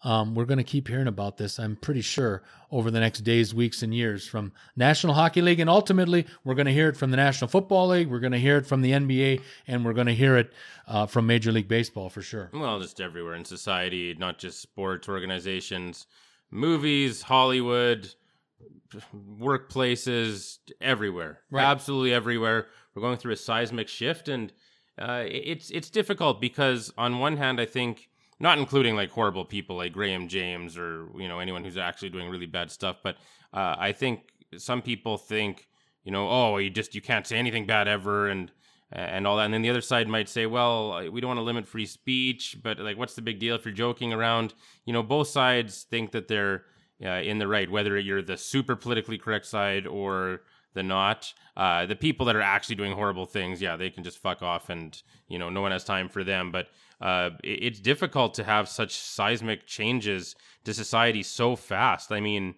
um, 0.03 0.35
we're 0.35 0.45
going 0.45 0.57
to 0.57 0.63
keep 0.63 0.87
hearing 0.87 1.07
about 1.07 1.37
this, 1.37 1.59
I'm 1.59 1.77
pretty 1.77 2.01
sure, 2.01 2.43
over 2.71 2.91
the 2.91 2.99
next 2.99 3.21
days, 3.21 3.53
weeks, 3.53 3.83
and 3.83 3.93
years 3.93 4.27
from 4.27 4.51
National 4.75 5.13
Hockey 5.13 5.41
League. 5.41 5.61
And 5.61 5.69
ultimately, 5.69 6.27
we're 6.43 6.55
going 6.55 6.65
to 6.65 6.73
hear 6.73 6.89
it 6.89 6.97
from 6.97 7.11
the 7.11 7.17
National 7.17 7.47
Football 7.47 7.87
League. 7.87 8.09
We're 8.09 8.19
going 8.19 8.33
to 8.33 8.39
hear 8.39 8.57
it 8.57 8.65
from 8.65 8.81
the 8.81 8.91
NBA. 8.91 9.41
And 9.67 9.85
we're 9.85 9.93
going 9.93 10.07
to 10.07 10.15
hear 10.15 10.35
it 10.35 10.51
uh, 10.87 11.05
from 11.05 11.25
Major 11.25 11.53
League 11.53 11.69
Baseball 11.69 12.09
for 12.09 12.21
sure. 12.21 12.49
Well, 12.53 12.79
just 12.81 12.99
everywhere 12.99 13.35
in 13.35 13.45
society, 13.45 14.13
not 14.17 14.39
just 14.39 14.59
sports 14.59 15.07
organizations, 15.07 16.05
movies, 16.51 17.21
Hollywood, 17.21 18.13
workplaces, 19.39 20.57
everywhere. 20.81 21.39
Right. 21.49 21.63
Absolutely 21.63 22.13
everywhere. 22.13 22.67
We're 22.93 23.01
going 23.01 23.17
through 23.17 23.33
a 23.33 23.37
seismic 23.37 23.87
shift. 23.87 24.27
And 24.27 24.51
uh, 24.99 25.23
it's, 25.25 25.69
it's 25.69 25.89
difficult 25.89 26.41
because, 26.41 26.91
on 26.97 27.19
one 27.19 27.37
hand, 27.37 27.61
I 27.61 27.65
think 27.65 28.09
not 28.43 28.59
including 28.59 28.95
like 28.95 29.09
horrible 29.09 29.45
people 29.45 29.77
like 29.77 29.93
Graham 29.93 30.27
James 30.27 30.77
or 30.77 31.07
you 31.17 31.27
know 31.27 31.39
anyone 31.39 31.63
who's 31.63 31.77
actually 31.77 32.09
doing 32.09 32.29
really 32.29 32.45
bad 32.45 32.69
stuff. 32.69 32.97
But 33.01 33.15
uh, 33.53 33.75
I 33.79 33.93
think 33.93 34.29
some 34.57 34.81
people 34.81 35.17
think 35.17 35.67
you 36.03 36.11
know 36.11 36.29
oh 36.29 36.57
you 36.57 36.69
just 36.69 36.93
you 36.93 37.01
can't 37.01 37.25
say 37.25 37.37
anything 37.37 37.65
bad 37.65 37.87
ever 37.87 38.27
and 38.27 38.51
and 38.91 39.25
all 39.25 39.37
that. 39.37 39.45
And 39.45 39.53
then 39.53 39.63
the 39.63 39.71
other 39.71 39.81
side 39.81 40.07
might 40.07 40.29
say, 40.29 40.45
well, 40.45 41.09
we 41.09 41.19
don't 41.19 41.29
want 41.29 41.39
to 41.39 41.43
limit 41.43 41.67
free 41.67 41.87
speech, 41.87 42.57
but 42.61 42.77
like, 42.79 42.95
what's 42.95 43.15
the 43.15 43.23
big 43.23 43.39
deal 43.39 43.55
if 43.55 43.65
you're 43.65 43.73
joking 43.73 44.13
around? 44.13 44.53
You 44.85 44.93
know, 44.93 45.01
both 45.01 45.29
sides 45.29 45.87
think 45.89 46.11
that 46.11 46.27
they're 46.27 46.65
uh, 47.03 47.21
in 47.21 47.39
the 47.39 47.47
right, 47.47 47.69
whether 47.71 47.97
you're 47.97 48.21
the 48.21 48.37
super 48.37 48.75
politically 48.75 49.17
correct 49.17 49.47
side 49.47 49.87
or 49.87 50.41
the 50.73 50.83
not. 50.83 51.33
Uh, 51.57 51.85
the 51.85 51.95
people 51.95 52.25
that 52.27 52.35
are 52.35 52.41
actually 52.41 52.75
doing 52.75 52.93
horrible 52.93 53.25
things, 53.25 53.61
yeah, 53.61 53.75
they 53.75 53.89
can 53.89 54.03
just 54.03 54.19
fuck 54.19 54.41
off, 54.41 54.69
and 54.69 55.01
you 55.27 55.39
know, 55.39 55.49
no 55.49 55.61
one 55.61 55.71
has 55.71 55.83
time 55.83 56.07
for 56.07 56.23
them. 56.23 56.51
But 56.51 56.67
uh, 57.03 57.31
it's 57.43 57.81
difficult 57.81 58.33
to 58.33 58.45
have 58.45 58.69
such 58.69 58.95
seismic 58.95 59.67
changes 59.67 60.37
to 60.63 60.73
society 60.73 61.21
so 61.21 61.53
fast. 61.53 62.13
I 62.13 62.21
mean, 62.21 62.55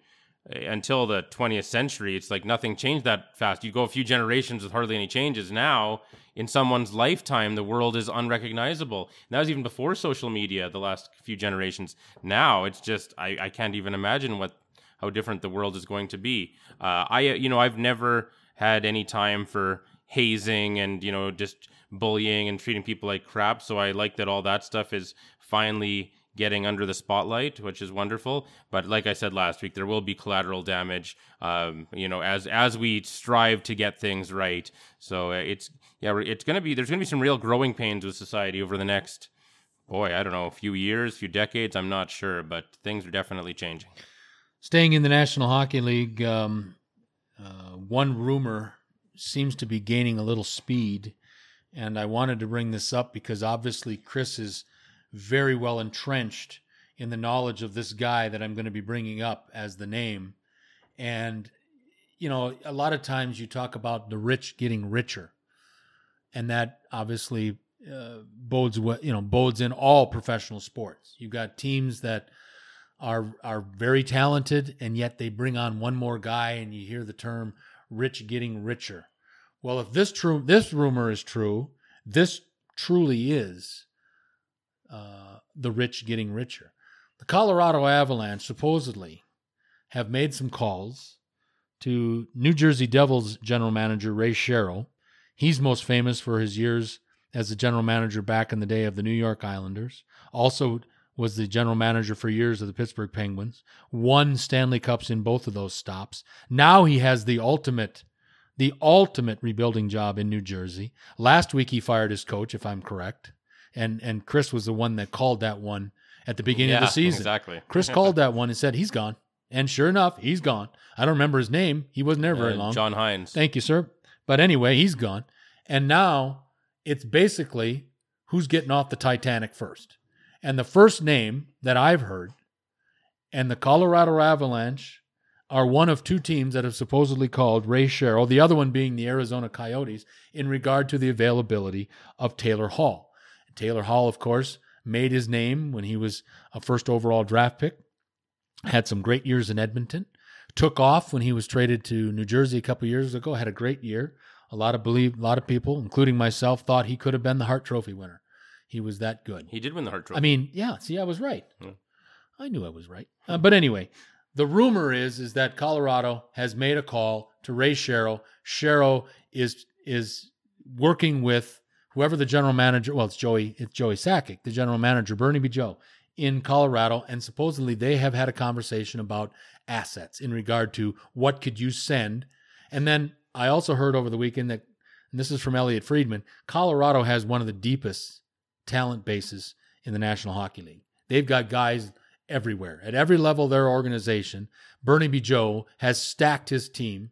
eh, 0.48 0.70
until 0.70 1.04
the 1.04 1.24
20th 1.24 1.64
century, 1.64 2.16
it's 2.16 2.30
like 2.30 2.44
nothing 2.44 2.76
changed 2.76 3.04
that 3.06 3.36
fast. 3.36 3.64
You 3.64 3.72
go 3.72 3.82
a 3.82 3.88
few 3.88 4.04
generations 4.04 4.62
with 4.62 4.70
hardly 4.70 4.94
any 4.94 5.08
changes. 5.08 5.50
Now, 5.50 6.02
in 6.36 6.46
someone's 6.46 6.92
lifetime, 6.92 7.56
the 7.56 7.64
world 7.64 7.96
is 7.96 8.08
unrecognizable. 8.08 9.06
And 9.06 9.34
that 9.34 9.40
was 9.40 9.50
even 9.50 9.64
before 9.64 9.96
social 9.96 10.30
media, 10.30 10.70
the 10.70 10.78
last 10.78 11.10
few 11.24 11.34
generations. 11.34 11.96
Now, 12.22 12.66
it's 12.66 12.80
just, 12.80 13.14
I, 13.18 13.36
I 13.40 13.48
can't 13.50 13.74
even 13.74 13.94
imagine 13.94 14.38
what 14.38 14.52
how 14.98 15.10
different 15.10 15.42
the 15.42 15.48
world 15.48 15.76
is 15.76 15.84
going 15.84 16.08
to 16.08 16.18
be. 16.18 16.54
Uh, 16.80 17.04
I, 17.10 17.20
you 17.20 17.48
know, 17.48 17.58
I've 17.58 17.76
never 17.76 18.30
had 18.54 18.86
any 18.86 19.04
time 19.04 19.44
for 19.44 19.82
hazing 20.06 20.78
and, 20.78 21.02
you 21.04 21.12
know, 21.12 21.30
just 21.30 21.68
bullying 21.98 22.48
and 22.48 22.58
treating 22.58 22.82
people 22.82 23.08
like 23.08 23.26
crap. 23.26 23.62
So 23.62 23.78
I 23.78 23.92
like 23.92 24.16
that 24.16 24.28
all 24.28 24.42
that 24.42 24.64
stuff 24.64 24.92
is 24.92 25.14
finally 25.38 26.12
getting 26.36 26.66
under 26.66 26.84
the 26.84 26.94
spotlight, 26.94 27.60
which 27.60 27.80
is 27.80 27.90
wonderful. 27.90 28.46
But 28.70 28.86
like 28.86 29.06
I 29.06 29.14
said 29.14 29.32
last 29.32 29.62
week, 29.62 29.74
there 29.74 29.86
will 29.86 30.02
be 30.02 30.14
collateral 30.14 30.62
damage, 30.62 31.16
um, 31.40 31.88
you 31.92 32.08
know, 32.08 32.20
as 32.20 32.46
as 32.46 32.76
we 32.78 33.02
strive 33.02 33.62
to 33.64 33.74
get 33.74 33.98
things 33.98 34.32
right. 34.32 34.70
So 34.98 35.32
uh, 35.32 35.36
it's 35.36 35.70
yeah, 36.00 36.16
it's 36.18 36.44
gonna 36.44 36.60
be 36.60 36.74
there's 36.74 36.90
gonna 36.90 37.00
be 37.00 37.06
some 37.06 37.20
real 37.20 37.38
growing 37.38 37.74
pains 37.74 38.04
with 38.04 38.16
society 38.16 38.62
over 38.62 38.76
the 38.76 38.84
next 38.84 39.28
boy, 39.88 40.14
I 40.14 40.22
don't 40.22 40.32
know, 40.32 40.46
a 40.46 40.50
few 40.50 40.74
years, 40.74 41.14
a 41.14 41.18
few 41.18 41.28
decades. 41.28 41.76
I'm 41.76 41.88
not 41.88 42.10
sure, 42.10 42.42
but 42.42 42.64
things 42.82 43.06
are 43.06 43.10
definitely 43.10 43.54
changing. 43.54 43.90
Staying 44.60 44.94
in 44.94 45.02
the 45.02 45.08
National 45.08 45.48
Hockey 45.48 45.80
League, 45.80 46.22
um, 46.22 46.74
uh, 47.38 47.76
one 47.76 48.18
rumor 48.18 48.74
seems 49.16 49.54
to 49.56 49.66
be 49.66 49.80
gaining 49.80 50.18
a 50.18 50.22
little 50.22 50.44
speed 50.44 51.14
and 51.74 51.98
I 51.98 52.06
wanted 52.06 52.40
to 52.40 52.46
bring 52.46 52.70
this 52.70 52.92
up 52.92 53.12
because 53.12 53.42
obviously 53.42 53.96
Chris 53.96 54.38
is 54.38 54.64
very 55.12 55.54
well 55.54 55.80
entrenched 55.80 56.60
in 56.98 57.10
the 57.10 57.16
knowledge 57.16 57.62
of 57.62 57.74
this 57.74 57.92
guy 57.92 58.28
that 58.28 58.42
I'm 58.42 58.54
going 58.54 58.64
to 58.64 58.70
be 58.70 58.80
bringing 58.80 59.20
up 59.20 59.50
as 59.52 59.76
the 59.76 59.86
name. 59.86 60.34
And, 60.98 61.50
you 62.18 62.28
know, 62.28 62.54
a 62.64 62.72
lot 62.72 62.92
of 62.92 63.02
times 63.02 63.38
you 63.38 63.46
talk 63.46 63.74
about 63.74 64.08
the 64.08 64.18
rich 64.18 64.56
getting 64.56 64.90
richer. 64.90 65.32
And 66.34 66.50
that 66.50 66.80
obviously 66.90 67.58
uh, 67.90 68.18
bodes, 68.34 68.80
what 68.80 69.04
you 69.04 69.12
know, 69.12 69.20
bodes 69.20 69.60
in 69.60 69.72
all 69.72 70.06
professional 70.06 70.60
sports. 70.60 71.14
You've 71.18 71.30
got 71.30 71.58
teams 71.58 72.00
that 72.00 72.28
are 72.98 73.34
are 73.44 73.60
very 73.60 74.02
talented 74.02 74.74
and 74.80 74.96
yet 74.96 75.18
they 75.18 75.28
bring 75.28 75.56
on 75.56 75.80
one 75.80 75.94
more 75.94 76.18
guy 76.18 76.52
and 76.52 76.72
you 76.72 76.86
hear 76.86 77.04
the 77.04 77.12
term 77.12 77.52
rich 77.90 78.26
getting 78.26 78.64
richer 78.64 79.06
well, 79.66 79.80
if 79.80 79.90
this 79.90 80.12
true 80.12 80.40
this 80.46 80.72
rumor 80.72 81.10
is 81.10 81.24
true, 81.24 81.70
this 82.06 82.40
truly 82.76 83.32
is 83.32 83.86
uh, 84.88 85.38
the 85.56 85.72
rich 85.72 86.06
getting 86.06 86.30
richer. 86.30 86.72
The 87.18 87.24
Colorado 87.24 87.84
Avalanche 87.84 88.46
supposedly 88.46 89.24
have 89.88 90.08
made 90.08 90.32
some 90.34 90.50
calls 90.50 91.16
to 91.80 92.28
New 92.32 92.52
Jersey 92.52 92.86
Devils 92.86 93.38
general 93.38 93.72
manager 93.72 94.14
Ray 94.14 94.30
Shero. 94.30 94.86
He's 95.34 95.60
most 95.60 95.82
famous 95.82 96.20
for 96.20 96.38
his 96.38 96.56
years 96.56 97.00
as 97.34 97.48
the 97.48 97.56
general 97.56 97.82
manager 97.82 98.22
back 98.22 98.52
in 98.52 98.60
the 98.60 98.66
day 98.66 98.84
of 98.84 98.94
the 98.94 99.02
New 99.02 99.10
York 99.10 99.42
Islanders. 99.42 100.04
Also 100.32 100.80
was 101.16 101.34
the 101.34 101.48
general 101.48 101.74
manager 101.74 102.14
for 102.14 102.28
years 102.28 102.62
of 102.62 102.68
the 102.68 102.72
Pittsburgh 102.72 103.12
Penguins. 103.12 103.64
Won 103.90 104.36
Stanley 104.36 104.78
Cups 104.78 105.10
in 105.10 105.22
both 105.22 105.48
of 105.48 105.54
those 105.54 105.74
stops. 105.74 106.22
Now 106.48 106.84
he 106.84 107.00
has 107.00 107.24
the 107.24 107.40
ultimate 107.40 108.04
the 108.58 108.72
ultimate 108.80 109.38
rebuilding 109.42 109.88
job 109.88 110.18
in 110.18 110.28
New 110.30 110.40
Jersey. 110.40 110.92
Last 111.18 111.52
week 111.54 111.70
he 111.70 111.80
fired 111.80 112.10
his 112.10 112.24
coach, 112.24 112.54
if 112.54 112.64
I'm 112.66 112.82
correct. 112.82 113.32
And 113.74 114.00
and 114.02 114.24
Chris 114.24 114.52
was 114.52 114.64
the 114.64 114.72
one 114.72 114.96
that 114.96 115.10
called 115.10 115.40
that 115.40 115.58
one 115.60 115.92
at 116.26 116.36
the 116.36 116.42
beginning 116.42 116.74
of 116.74 116.80
the 116.80 116.86
season. 116.86 117.20
Exactly. 117.20 117.60
Chris 117.68 117.88
called 117.88 118.16
that 118.16 118.32
one 118.32 118.48
and 118.48 118.56
said 118.56 118.74
he's 118.74 118.90
gone. 118.90 119.16
And 119.50 119.70
sure 119.70 119.88
enough, 119.88 120.18
he's 120.18 120.40
gone. 120.40 120.68
I 120.98 121.04
don't 121.04 121.14
remember 121.14 121.38
his 121.38 121.50
name. 121.50 121.84
He 121.92 122.02
wasn't 122.02 122.22
there 122.22 122.34
very 122.34 122.54
Uh, 122.54 122.56
long. 122.56 122.72
John 122.72 122.94
Hynes. 122.94 123.30
Thank 123.32 123.54
you, 123.54 123.60
sir. 123.60 123.88
But 124.26 124.40
anyway, 124.40 124.76
he's 124.76 124.94
gone. 124.96 125.24
And 125.66 125.86
now 125.86 126.44
it's 126.84 127.04
basically 127.04 127.86
who's 128.26 128.46
getting 128.48 128.70
off 128.72 128.90
the 128.90 128.96
Titanic 128.96 129.54
first. 129.54 129.98
And 130.42 130.58
the 130.58 130.64
first 130.64 131.02
name 131.02 131.48
that 131.62 131.76
I've 131.76 132.02
heard, 132.02 132.32
and 133.32 133.50
the 133.50 133.56
Colorado 133.56 134.18
Avalanche 134.18 135.00
are 135.48 135.66
one 135.66 135.88
of 135.88 136.02
two 136.02 136.18
teams 136.18 136.54
that 136.54 136.64
have 136.64 136.74
supposedly 136.74 137.28
called 137.28 137.66
Ray 137.66 137.86
Shero, 137.86 138.28
the 138.28 138.40
other 138.40 138.54
one 138.54 138.70
being 138.70 138.96
the 138.96 139.06
Arizona 139.06 139.48
Coyotes, 139.48 140.04
in 140.32 140.48
regard 140.48 140.88
to 140.88 140.98
the 140.98 141.08
availability 141.08 141.88
of 142.18 142.36
Taylor 142.36 142.68
Hall. 142.68 143.12
Taylor 143.54 143.82
Hall, 143.82 144.08
of 144.08 144.18
course, 144.18 144.58
made 144.84 145.12
his 145.12 145.28
name 145.28 145.72
when 145.72 145.84
he 145.84 145.96
was 145.96 146.22
a 146.52 146.60
first 146.60 146.88
overall 146.88 147.24
draft 147.24 147.58
pick, 147.58 147.78
had 148.64 148.88
some 148.88 149.02
great 149.02 149.24
years 149.24 149.50
in 149.50 149.58
Edmonton, 149.58 150.06
took 150.54 150.80
off 150.80 151.12
when 151.12 151.22
he 151.22 151.32
was 151.32 151.46
traded 151.46 151.84
to 151.84 152.12
New 152.12 152.24
Jersey 152.24 152.58
a 152.58 152.62
couple 152.62 152.88
years 152.88 153.14
ago, 153.14 153.34
had 153.34 153.48
a 153.48 153.52
great 153.52 153.84
year. 153.84 154.14
A 154.50 154.56
lot 154.56 154.74
of 154.74 154.82
believe 154.82 155.18
a 155.18 155.22
lot 155.22 155.38
of 155.38 155.46
people, 155.46 155.78
including 155.78 156.16
myself, 156.16 156.62
thought 156.62 156.86
he 156.86 156.96
could 156.96 157.14
have 157.14 157.22
been 157.22 157.38
the 157.38 157.46
Hart 157.46 157.64
Trophy 157.64 157.92
winner. 157.92 158.22
He 158.68 158.80
was 158.80 158.98
that 159.00 159.24
good. 159.24 159.48
He 159.50 159.60
did 159.60 159.74
win 159.74 159.84
the 159.84 159.90
Hart 159.90 160.06
Trophy. 160.06 160.18
I 160.18 160.20
mean, 160.20 160.48
yeah. 160.52 160.78
See, 160.78 160.98
I 160.98 161.04
was 161.04 161.20
right. 161.20 161.44
Yeah. 161.60 161.70
I 162.38 162.48
knew 162.48 162.64
I 162.64 162.68
was 162.68 162.88
right. 162.88 163.08
Uh, 163.26 163.38
but 163.38 163.52
anyway, 163.52 163.88
the 164.36 164.46
rumor 164.46 164.92
is 164.92 165.18
is 165.18 165.32
that 165.32 165.56
Colorado 165.56 166.24
has 166.32 166.54
made 166.54 166.76
a 166.76 166.82
call 166.82 167.32
to 167.42 167.52
Ray 167.52 167.72
Shero. 167.72 168.20
Shero 168.44 169.06
is 169.32 169.66
is 169.84 170.30
working 170.76 171.22
with 171.22 171.60
whoever 171.94 172.16
the 172.16 172.26
general 172.26 172.52
manager. 172.52 172.94
Well, 172.94 173.06
it's 173.06 173.16
Joey. 173.16 173.54
It's 173.58 173.72
Joey 173.72 173.96
Sakic, 173.96 174.38
the 174.44 174.50
general 174.50 174.78
manager, 174.78 175.16
Burnaby 175.16 175.48
Joe, 175.48 175.78
in 176.16 176.42
Colorado, 176.42 177.04
and 177.08 177.22
supposedly 177.22 177.74
they 177.74 177.96
have 177.96 178.14
had 178.14 178.28
a 178.28 178.32
conversation 178.32 179.00
about 179.00 179.32
assets 179.66 180.20
in 180.20 180.32
regard 180.32 180.72
to 180.74 180.94
what 181.14 181.40
could 181.40 181.58
you 181.58 181.70
send. 181.70 182.26
And 182.70 182.86
then 182.86 183.12
I 183.34 183.48
also 183.48 183.74
heard 183.74 183.96
over 183.96 184.10
the 184.10 184.18
weekend 184.18 184.50
that, 184.50 184.62
and 185.12 185.18
this 185.18 185.30
is 185.30 185.40
from 185.40 185.56
Elliot 185.56 185.82
Friedman, 185.82 186.22
Colorado 186.46 187.02
has 187.04 187.24
one 187.24 187.40
of 187.40 187.46
the 187.46 187.52
deepest 187.52 188.20
talent 188.66 189.04
bases 189.04 189.54
in 189.84 189.94
the 189.94 189.98
National 189.98 190.34
Hockey 190.34 190.62
League. 190.62 190.82
They've 191.08 191.26
got 191.26 191.48
guys 191.48 191.92
everywhere 192.28 192.80
at 192.84 192.94
every 192.94 193.16
level 193.16 193.44
of 193.44 193.50
their 193.50 193.68
organization. 193.68 194.48
Burnaby 194.82 195.20
Joe 195.20 195.66
has 195.78 196.00
stacked 196.00 196.50
his 196.50 196.68
team 196.68 197.10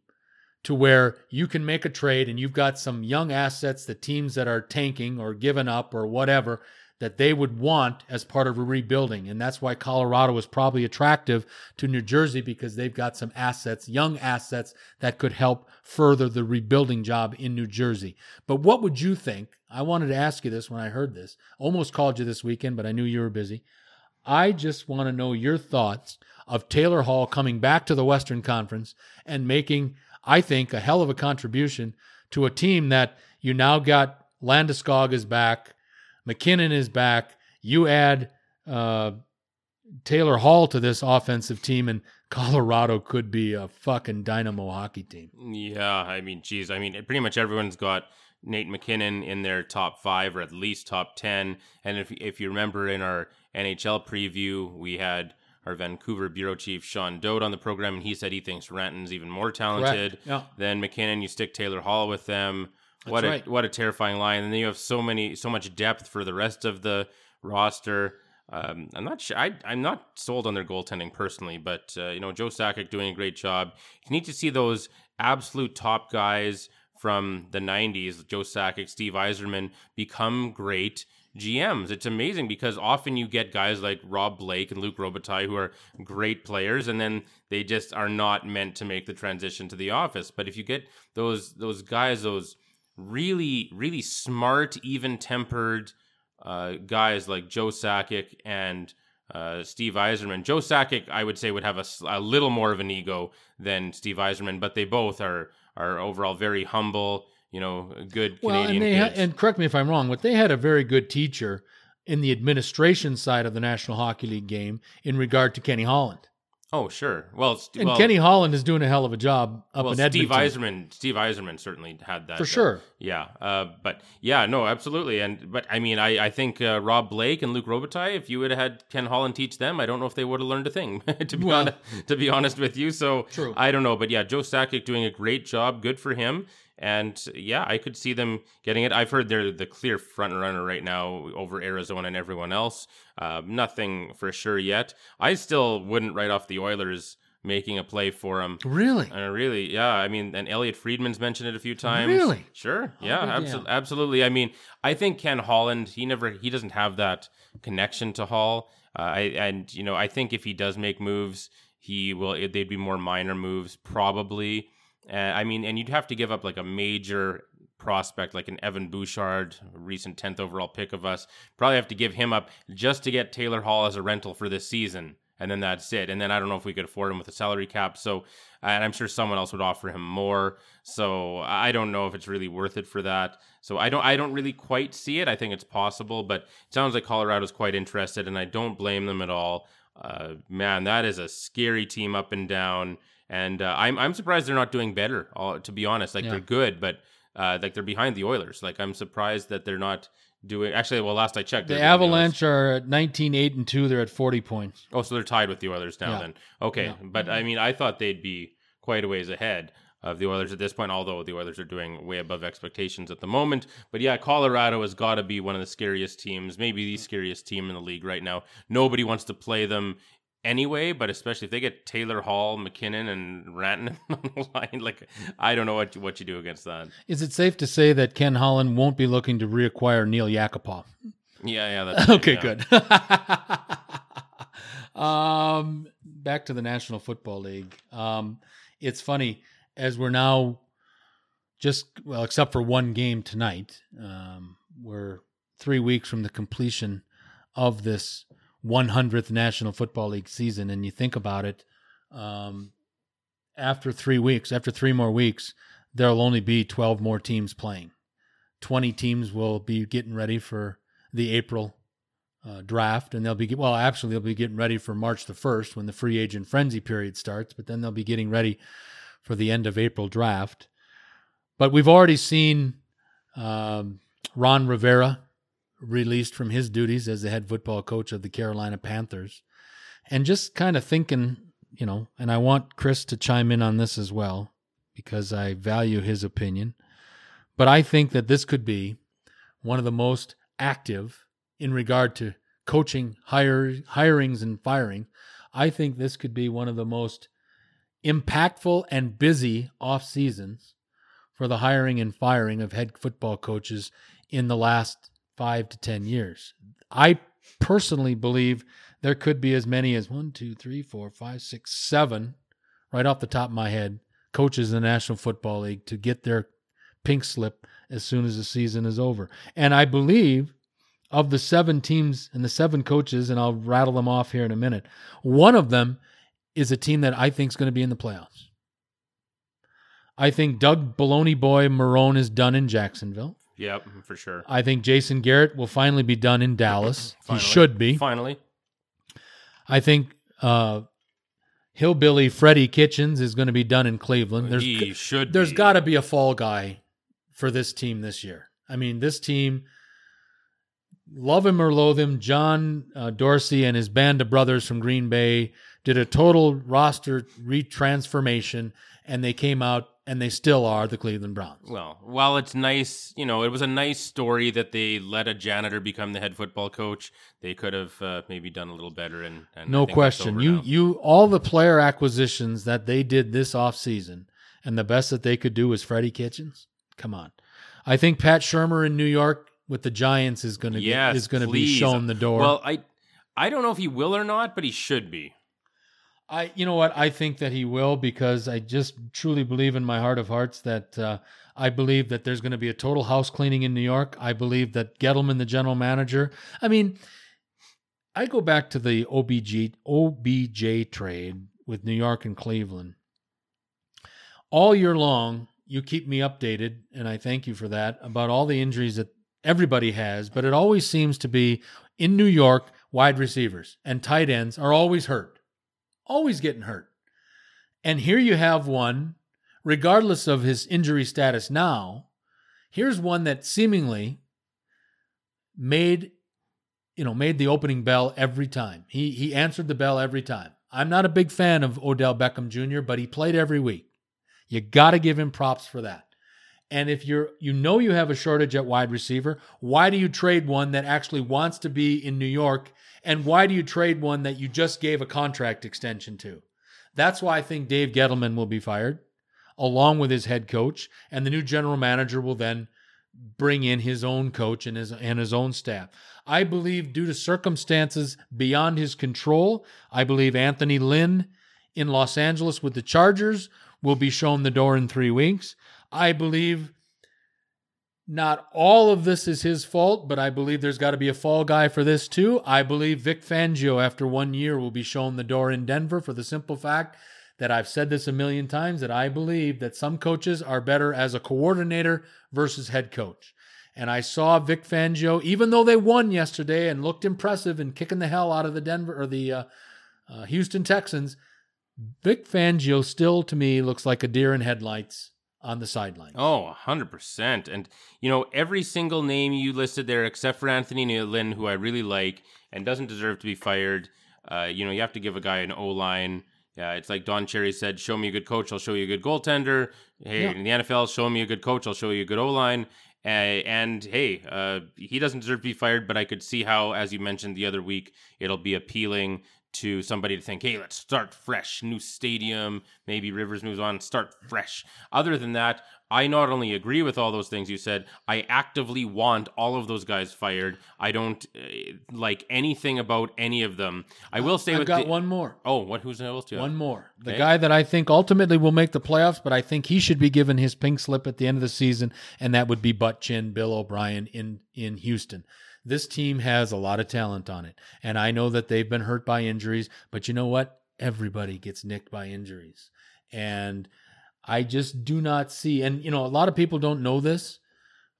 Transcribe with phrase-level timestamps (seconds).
[0.62, 4.34] to where you can make a trade and you've got some young assets the teams
[4.34, 6.60] that are tanking or giving up or whatever
[7.00, 9.28] that they would want as part of a rebuilding.
[9.28, 11.44] And that's why Colorado is probably attractive
[11.76, 16.44] to New Jersey because they've got some assets, young assets that could help further the
[16.44, 18.16] rebuilding job in New Jersey.
[18.46, 19.48] But what would you think?
[19.70, 21.36] I wanted to ask you this when I heard this.
[21.58, 23.64] Almost called you this weekend, but I knew you were busy.
[24.26, 28.42] I just want to know your thoughts of Taylor Hall coming back to the Western
[28.42, 31.94] Conference and making, I think, a hell of a contribution
[32.30, 35.74] to a team that you now got Landeskog is back,
[36.24, 37.36] MacKinnon is back.
[37.62, 38.30] You add
[38.66, 39.12] uh,
[40.04, 45.30] Taylor Hall to this offensive team, and Colorado could be a fucking dynamo hockey team.
[45.38, 48.06] Yeah, I mean, geez, I mean, pretty much everyone's got
[48.42, 51.58] Nate MacKinnon in their top five or at least top ten.
[51.84, 55.34] And if if you remember in our NHL preview, we had
[55.66, 59.12] our Vancouver bureau chief Sean Dode on the program, and he said he thinks Renton's
[59.12, 60.42] even more talented Yeah.
[60.58, 61.22] than MacKinnon.
[61.22, 62.68] You stick Taylor Hall with them.
[63.06, 63.48] what a right.
[63.48, 64.42] what a terrifying line!
[64.44, 67.06] And then you have so many so much depth for the rest of the
[67.42, 68.16] roster.
[68.52, 69.38] Um, I'm not sure.
[69.38, 73.10] I, I'm not sold on their goaltending personally, but uh, you know Joe Sakic doing
[73.10, 73.72] a great job.
[74.06, 74.88] You need to see those
[75.18, 81.04] absolute top guys from the 90s, Joe Sakic, Steve Yzerman, become great
[81.36, 81.90] GMs.
[81.90, 85.72] It's amazing because often you get guys like Rob Blake and Luc Robitaille who are
[86.02, 89.90] great players, and then they just are not meant to make the transition to the
[89.90, 90.30] office.
[90.30, 92.56] But if you get those those guys, those
[92.96, 95.92] really really smart, even tempered
[96.42, 98.92] uh, guys like Joe Sakic and
[99.32, 100.42] uh, Steve Yzerman.
[100.42, 104.16] Joe Sakic, I would say, would have a little more of an ego than Steve
[104.16, 107.26] Yzerman, but they both are are overall very humble.
[107.54, 110.50] You know, good Well, Canadian and and correct me if I'm wrong, but they had
[110.50, 111.62] a very good teacher
[112.04, 116.26] in the administration side of the National Hockey League game in regard to Kenny Holland.
[116.72, 117.26] oh, sure.
[117.32, 120.10] Well, And well, Kenny Holland is doing a hell of a job up well, in
[120.10, 122.80] Steve Yzerman, Steve Yzerman certainly had that For uh, sure.
[122.98, 125.20] Yeah, uh, but yeah, no, absolutely.
[125.20, 128.40] And but I mean, I I think uh, Rob Blake and Luc Robitaille, if you
[128.40, 130.66] would have had Ken Holland teach them, I don't know if they would have learned
[130.66, 131.02] a thing.
[131.28, 131.76] to be Well- honest,
[132.08, 133.54] to be honest with you, so True.
[133.56, 135.80] I don't know, but yeah, Joe Sakic doing a great job.
[135.80, 136.46] Good for him.
[136.78, 138.92] And yeah, I could see them getting it.
[138.92, 142.86] I've heard they're the clear front runner right now over Arizona and everyone else.
[143.16, 144.92] Uh, nothing for sure yet.
[145.20, 148.58] I still wouldn't write off the Oilers making a play for them.
[148.64, 149.10] Really?
[149.10, 149.86] Uh, really, yeah.
[149.92, 152.08] I mean, and Elliot Friedman's mentioned it a few times.
[152.08, 152.44] Really?
[152.52, 152.92] Sure.
[153.00, 153.66] Yeah, good abso- damn.
[153.68, 154.24] absolutely.
[154.24, 154.50] I mean,
[154.82, 157.28] I think Ken Holland, he never, he doesn't have that
[157.62, 158.70] connection to Hall.
[158.98, 162.32] Uh, I, and you know, I think if he does make moves, he will.
[162.32, 164.68] They'd be more minor moves, probably.
[165.12, 167.44] Uh, I mean, and you'd have to give up like a major
[167.84, 171.26] prospect like an Evan Bouchard, recent 10th overall pick of us.
[171.56, 174.48] Probably have to give him up just to get Taylor Hall as a rental for
[174.48, 175.16] this season.
[175.38, 176.10] And then that's it.
[176.10, 177.98] And then I don't know if we could afford him with a salary cap.
[177.98, 178.24] So,
[178.62, 180.58] and I'm sure someone else would offer him more.
[180.84, 183.38] So I don't know if it's really worth it for that.
[183.60, 185.28] So I don't, I don't really quite see it.
[185.28, 189.06] I think it's possible, but it sounds like Colorado's quite interested, and I don't blame
[189.06, 189.66] them at all.
[190.00, 192.96] Uh, man, that is a scary team up and down.
[193.28, 195.28] And uh, I'm, I'm surprised they're not doing better.
[195.36, 196.32] uh, To be honest, like Yeah.
[196.32, 196.98] they're good, but
[197.36, 198.62] uh, like they're behind the Oilers.
[198.62, 200.08] Like I'm surprised that they're not
[200.46, 200.72] doing.
[200.72, 202.34] Actually, well, last I checked, The they're doing Oilers.
[202.34, 203.88] Avalanche are at 19 8 and 2.
[203.88, 204.86] They're at 40 points.
[204.92, 206.18] Oh, so they're tied with the Oilers now Yeah.
[206.18, 206.34] then.
[206.62, 206.94] Okay, Yeah.
[207.02, 210.58] but I mean, I thought they'd be quite a ways ahead of the Oilers at
[210.58, 213.66] this point, although the Oilers are doing way above expectations at the moment.
[213.90, 217.48] But yeah, Colorado has got to be one of the scariest teams, maybe the scariest
[217.48, 218.42] team in the league right now.
[218.68, 219.96] Nobody wants to play them
[220.44, 225.08] anyway, but especially if they get Taylor Hall, MacKinnon, and Rantanen on the line, like
[225.38, 226.88] I don't know what you, what you do against that.
[227.08, 230.84] Is it safe to say that Ken Holland won't be looking to reacquire Nail Yakupov?
[231.42, 232.64] Yeah, yeah, that's okay, good.
[234.94, 237.76] um, back to the National Football League.
[237.92, 238.38] Um,
[238.80, 239.42] it's funny
[239.76, 240.60] as we're now
[241.58, 243.80] just well, except for one game tonight.
[243.98, 245.20] Um, we're
[245.58, 247.02] three weeks from the completion
[247.54, 248.24] of this
[248.64, 251.64] 100th National Football League season, and you think about it.
[252.10, 252.72] Um,
[253.56, 255.54] after three weeks, after three more weeks,
[255.94, 257.92] there'll only be 12 more teams playing.
[258.60, 260.78] 20 teams will be getting ready for
[261.12, 261.76] the April
[262.46, 263.74] uh, draft, and they'll be well.
[263.74, 267.16] Actually, they'll be getting ready for March the first when the free agent frenzy period
[267.16, 267.52] starts.
[267.52, 268.58] But then they'll be getting ready
[269.22, 270.68] for the end of April draft.
[271.58, 272.74] But we've already seen
[273.36, 274.00] um,
[274.34, 275.20] Ron Rivera
[275.86, 279.42] released from his duties as the head football coach of the Carolina Panthers,
[280.10, 281.36] and just kind of thinking,
[281.72, 284.52] you know, and I want Chris to chime in on this as well
[284.94, 286.74] because I value his opinion.
[287.56, 288.96] But I think that this could be
[289.62, 291.24] one of the most active
[291.58, 292.34] in regard to
[292.66, 295.06] coaching, hire, hirings, and firing.
[295.52, 297.28] I think this could be one of the most
[298.04, 300.74] impactful and busy off seasons
[301.32, 303.90] for the hiring and firing of head football coaches
[304.30, 306.54] in the last five to 10 years.
[306.90, 307.18] I
[307.60, 308.64] personally believe
[309.02, 312.34] there could be as many as one, two, three, four, five, six, seven,
[312.92, 314.00] right off the top of my head,
[314.32, 316.48] coaches in the National Football League to get their
[317.04, 319.28] pink slip as soon as the season is over.
[319.56, 320.54] And I believe
[321.10, 324.50] of the seven teams and the seven coaches, and I'll rattle them off here in
[324.50, 324.86] a minute,
[325.22, 325.98] one of them
[326.54, 328.48] is a team that I think is going to be in the playoffs.
[330.16, 333.36] I think Doug Baloney Boy Marrone is done in Jacksonville.
[333.56, 334.44] Yep, for sure.
[334.48, 337.14] I think Jason Garrett will finally be done in Dallas.
[337.28, 337.96] He should be.
[337.96, 338.38] Finally,
[339.68, 340.82] I think uh,
[341.72, 344.50] Hillbilly Freddie Kitchens is going to be done in Cleveland.
[344.50, 345.32] There's he should.
[345.32, 346.82] there's got to be a fall guy
[347.32, 348.50] for this team this year.
[348.68, 349.64] I mean, this team,
[351.14, 355.08] love him or loathe him, John uh, Dorsey and his band of brothers from Green
[355.08, 355.52] Bay
[355.84, 358.72] did a total roster retransformation,
[359.04, 361.68] and they came out and they still are the Cleveland Browns.
[361.68, 365.34] Well, while it's nice, you know, it was a nice story that they let a
[365.34, 367.12] janitor become the head football coach.
[367.40, 370.40] They could have uh, maybe done a little better, and, and No question.
[370.40, 370.62] You now.
[370.64, 374.26] you all the player acquisitions that they did this offseason
[374.64, 376.66] and the best that they could do was Freddie Kitchens.
[376.96, 377.32] Come on.
[377.86, 381.28] I think Pat Shurmur in New York with the Giants is going to yes, is
[381.28, 382.40] going to be shown the door.
[382.40, 382.80] Well, I
[383.36, 385.34] I don't know if he will or not, but he should be.
[386.28, 389.84] I you know what I think that he will because I just truly believe in
[389.84, 391.18] my heart of hearts that uh,
[391.56, 394.16] I believe that there's going to be a total house cleaning in New York.
[394.18, 396.32] I believe that Gettleman, the general manager,
[396.62, 396.98] I mean,
[398.14, 402.94] I go back to the OBG OBJ trade with New York and Cleveland.
[404.50, 408.46] All year long, you keep me updated, and I thank you for that about all
[408.46, 409.08] the injuries that
[409.42, 410.30] everybody has.
[410.30, 411.62] But it always seems to be
[411.98, 415.33] in New York, wide receivers and tight ends are always hurt
[416.06, 416.90] always getting hurt.
[417.82, 419.14] And here you have one,
[419.62, 422.06] regardless of his injury status now,
[422.70, 424.20] here's one that seemingly
[425.56, 426.12] made
[426.96, 428.84] you know, made the opening bell every time.
[428.88, 430.52] He he answered the bell every time.
[430.70, 433.88] I'm not a big fan of Odell Beckham Jr., but he played every week.
[434.48, 436.04] You got to give him props for that.
[436.70, 440.08] And if you're you know you have a shortage at wide receiver, why do you
[440.08, 442.72] trade one that actually wants to be in New York
[443.04, 446.42] and why do you trade one that you just gave a contract extension to?
[446.94, 449.00] That's why I think Dave Gettleman will be fired,
[449.56, 452.68] along with his head coach, and the new general manager will then
[453.38, 455.88] bring in his own coach and his and his own staff.
[456.26, 461.28] I believe due to circumstances beyond his control, I believe Anthony Lynn
[461.76, 463.48] in Los Angeles with the Chargers
[463.82, 465.54] will be shown the door in 3 weeks.
[465.92, 466.72] I believe
[468.06, 471.14] not all of this is his fault, but I believe there's got to be a
[471.14, 472.42] fall guy for this too.
[472.44, 476.12] I believe Vic Fangio, after one year, will be shown the door in Denver for
[476.12, 476.96] the simple fact
[477.38, 480.92] that I've said this a million times that I believe that some coaches are better
[480.92, 483.34] as a coordinator versus head coach.
[483.74, 487.98] And I saw Vic Fangio, even though they won yesterday and looked impressive and kicking
[487.98, 489.44] the hell out of the Denver or the uh,
[490.08, 491.16] uh, Houston Texans,
[492.02, 495.10] Vic Fangio still to me looks like a deer in headlights
[495.44, 496.12] on the sideline.
[496.16, 497.48] Oh, 100%.
[497.48, 497.68] And,
[498.00, 501.82] you know, every single name you listed there, except for Anthony Lynn, who I really
[501.82, 503.88] like and doesn't deserve to be fired,
[504.30, 506.22] uh, you know, you have to give a guy an O line.
[506.56, 508.86] Yeah, it's like Don Cherry said, show me a good coach, I'll show you a
[508.86, 509.70] good goaltender.
[510.04, 510.30] Hey, Yeah.
[510.30, 512.66] in the NFL, show me a good coach, I'll show you a good O line.
[513.04, 516.72] Uh, and hey, uh, he doesn't deserve to be fired, but I could see how,
[516.72, 520.76] as you mentioned the other week, it'll be appealing to somebody to think, hey, let's
[520.76, 522.62] start fresh, new stadium.
[522.86, 524.64] Maybe Rivers moves on, start fresh.
[524.92, 528.84] Other than that, I not only agree with all those things you said, I actively
[528.84, 530.58] want all of those guys fired.
[530.80, 533.84] I don't uh, like anything about any of them.
[534.12, 535.36] I will say I've got the, one more.
[535.44, 535.82] Oh, what?
[535.82, 536.24] Who's else?
[536.24, 536.50] Do you have?
[536.50, 536.90] One more.
[536.98, 537.18] The Okay.
[537.18, 540.10] guy that I think ultimately will make the playoffs, but I think he should be
[540.10, 543.00] given his pink slip at the end of the season, and that would be butt
[543.00, 545.24] chin Bill O'Brien in in Houston.
[545.64, 548.82] This team has a lot of talent on it, and I know that they've been
[548.82, 550.60] hurt by injuries, but you know what?
[550.78, 552.70] Everybody gets nicked by injuries,
[553.12, 553.68] and
[554.24, 555.62] I just do not see.
[555.62, 557.38] And you know, a lot of people don't know this,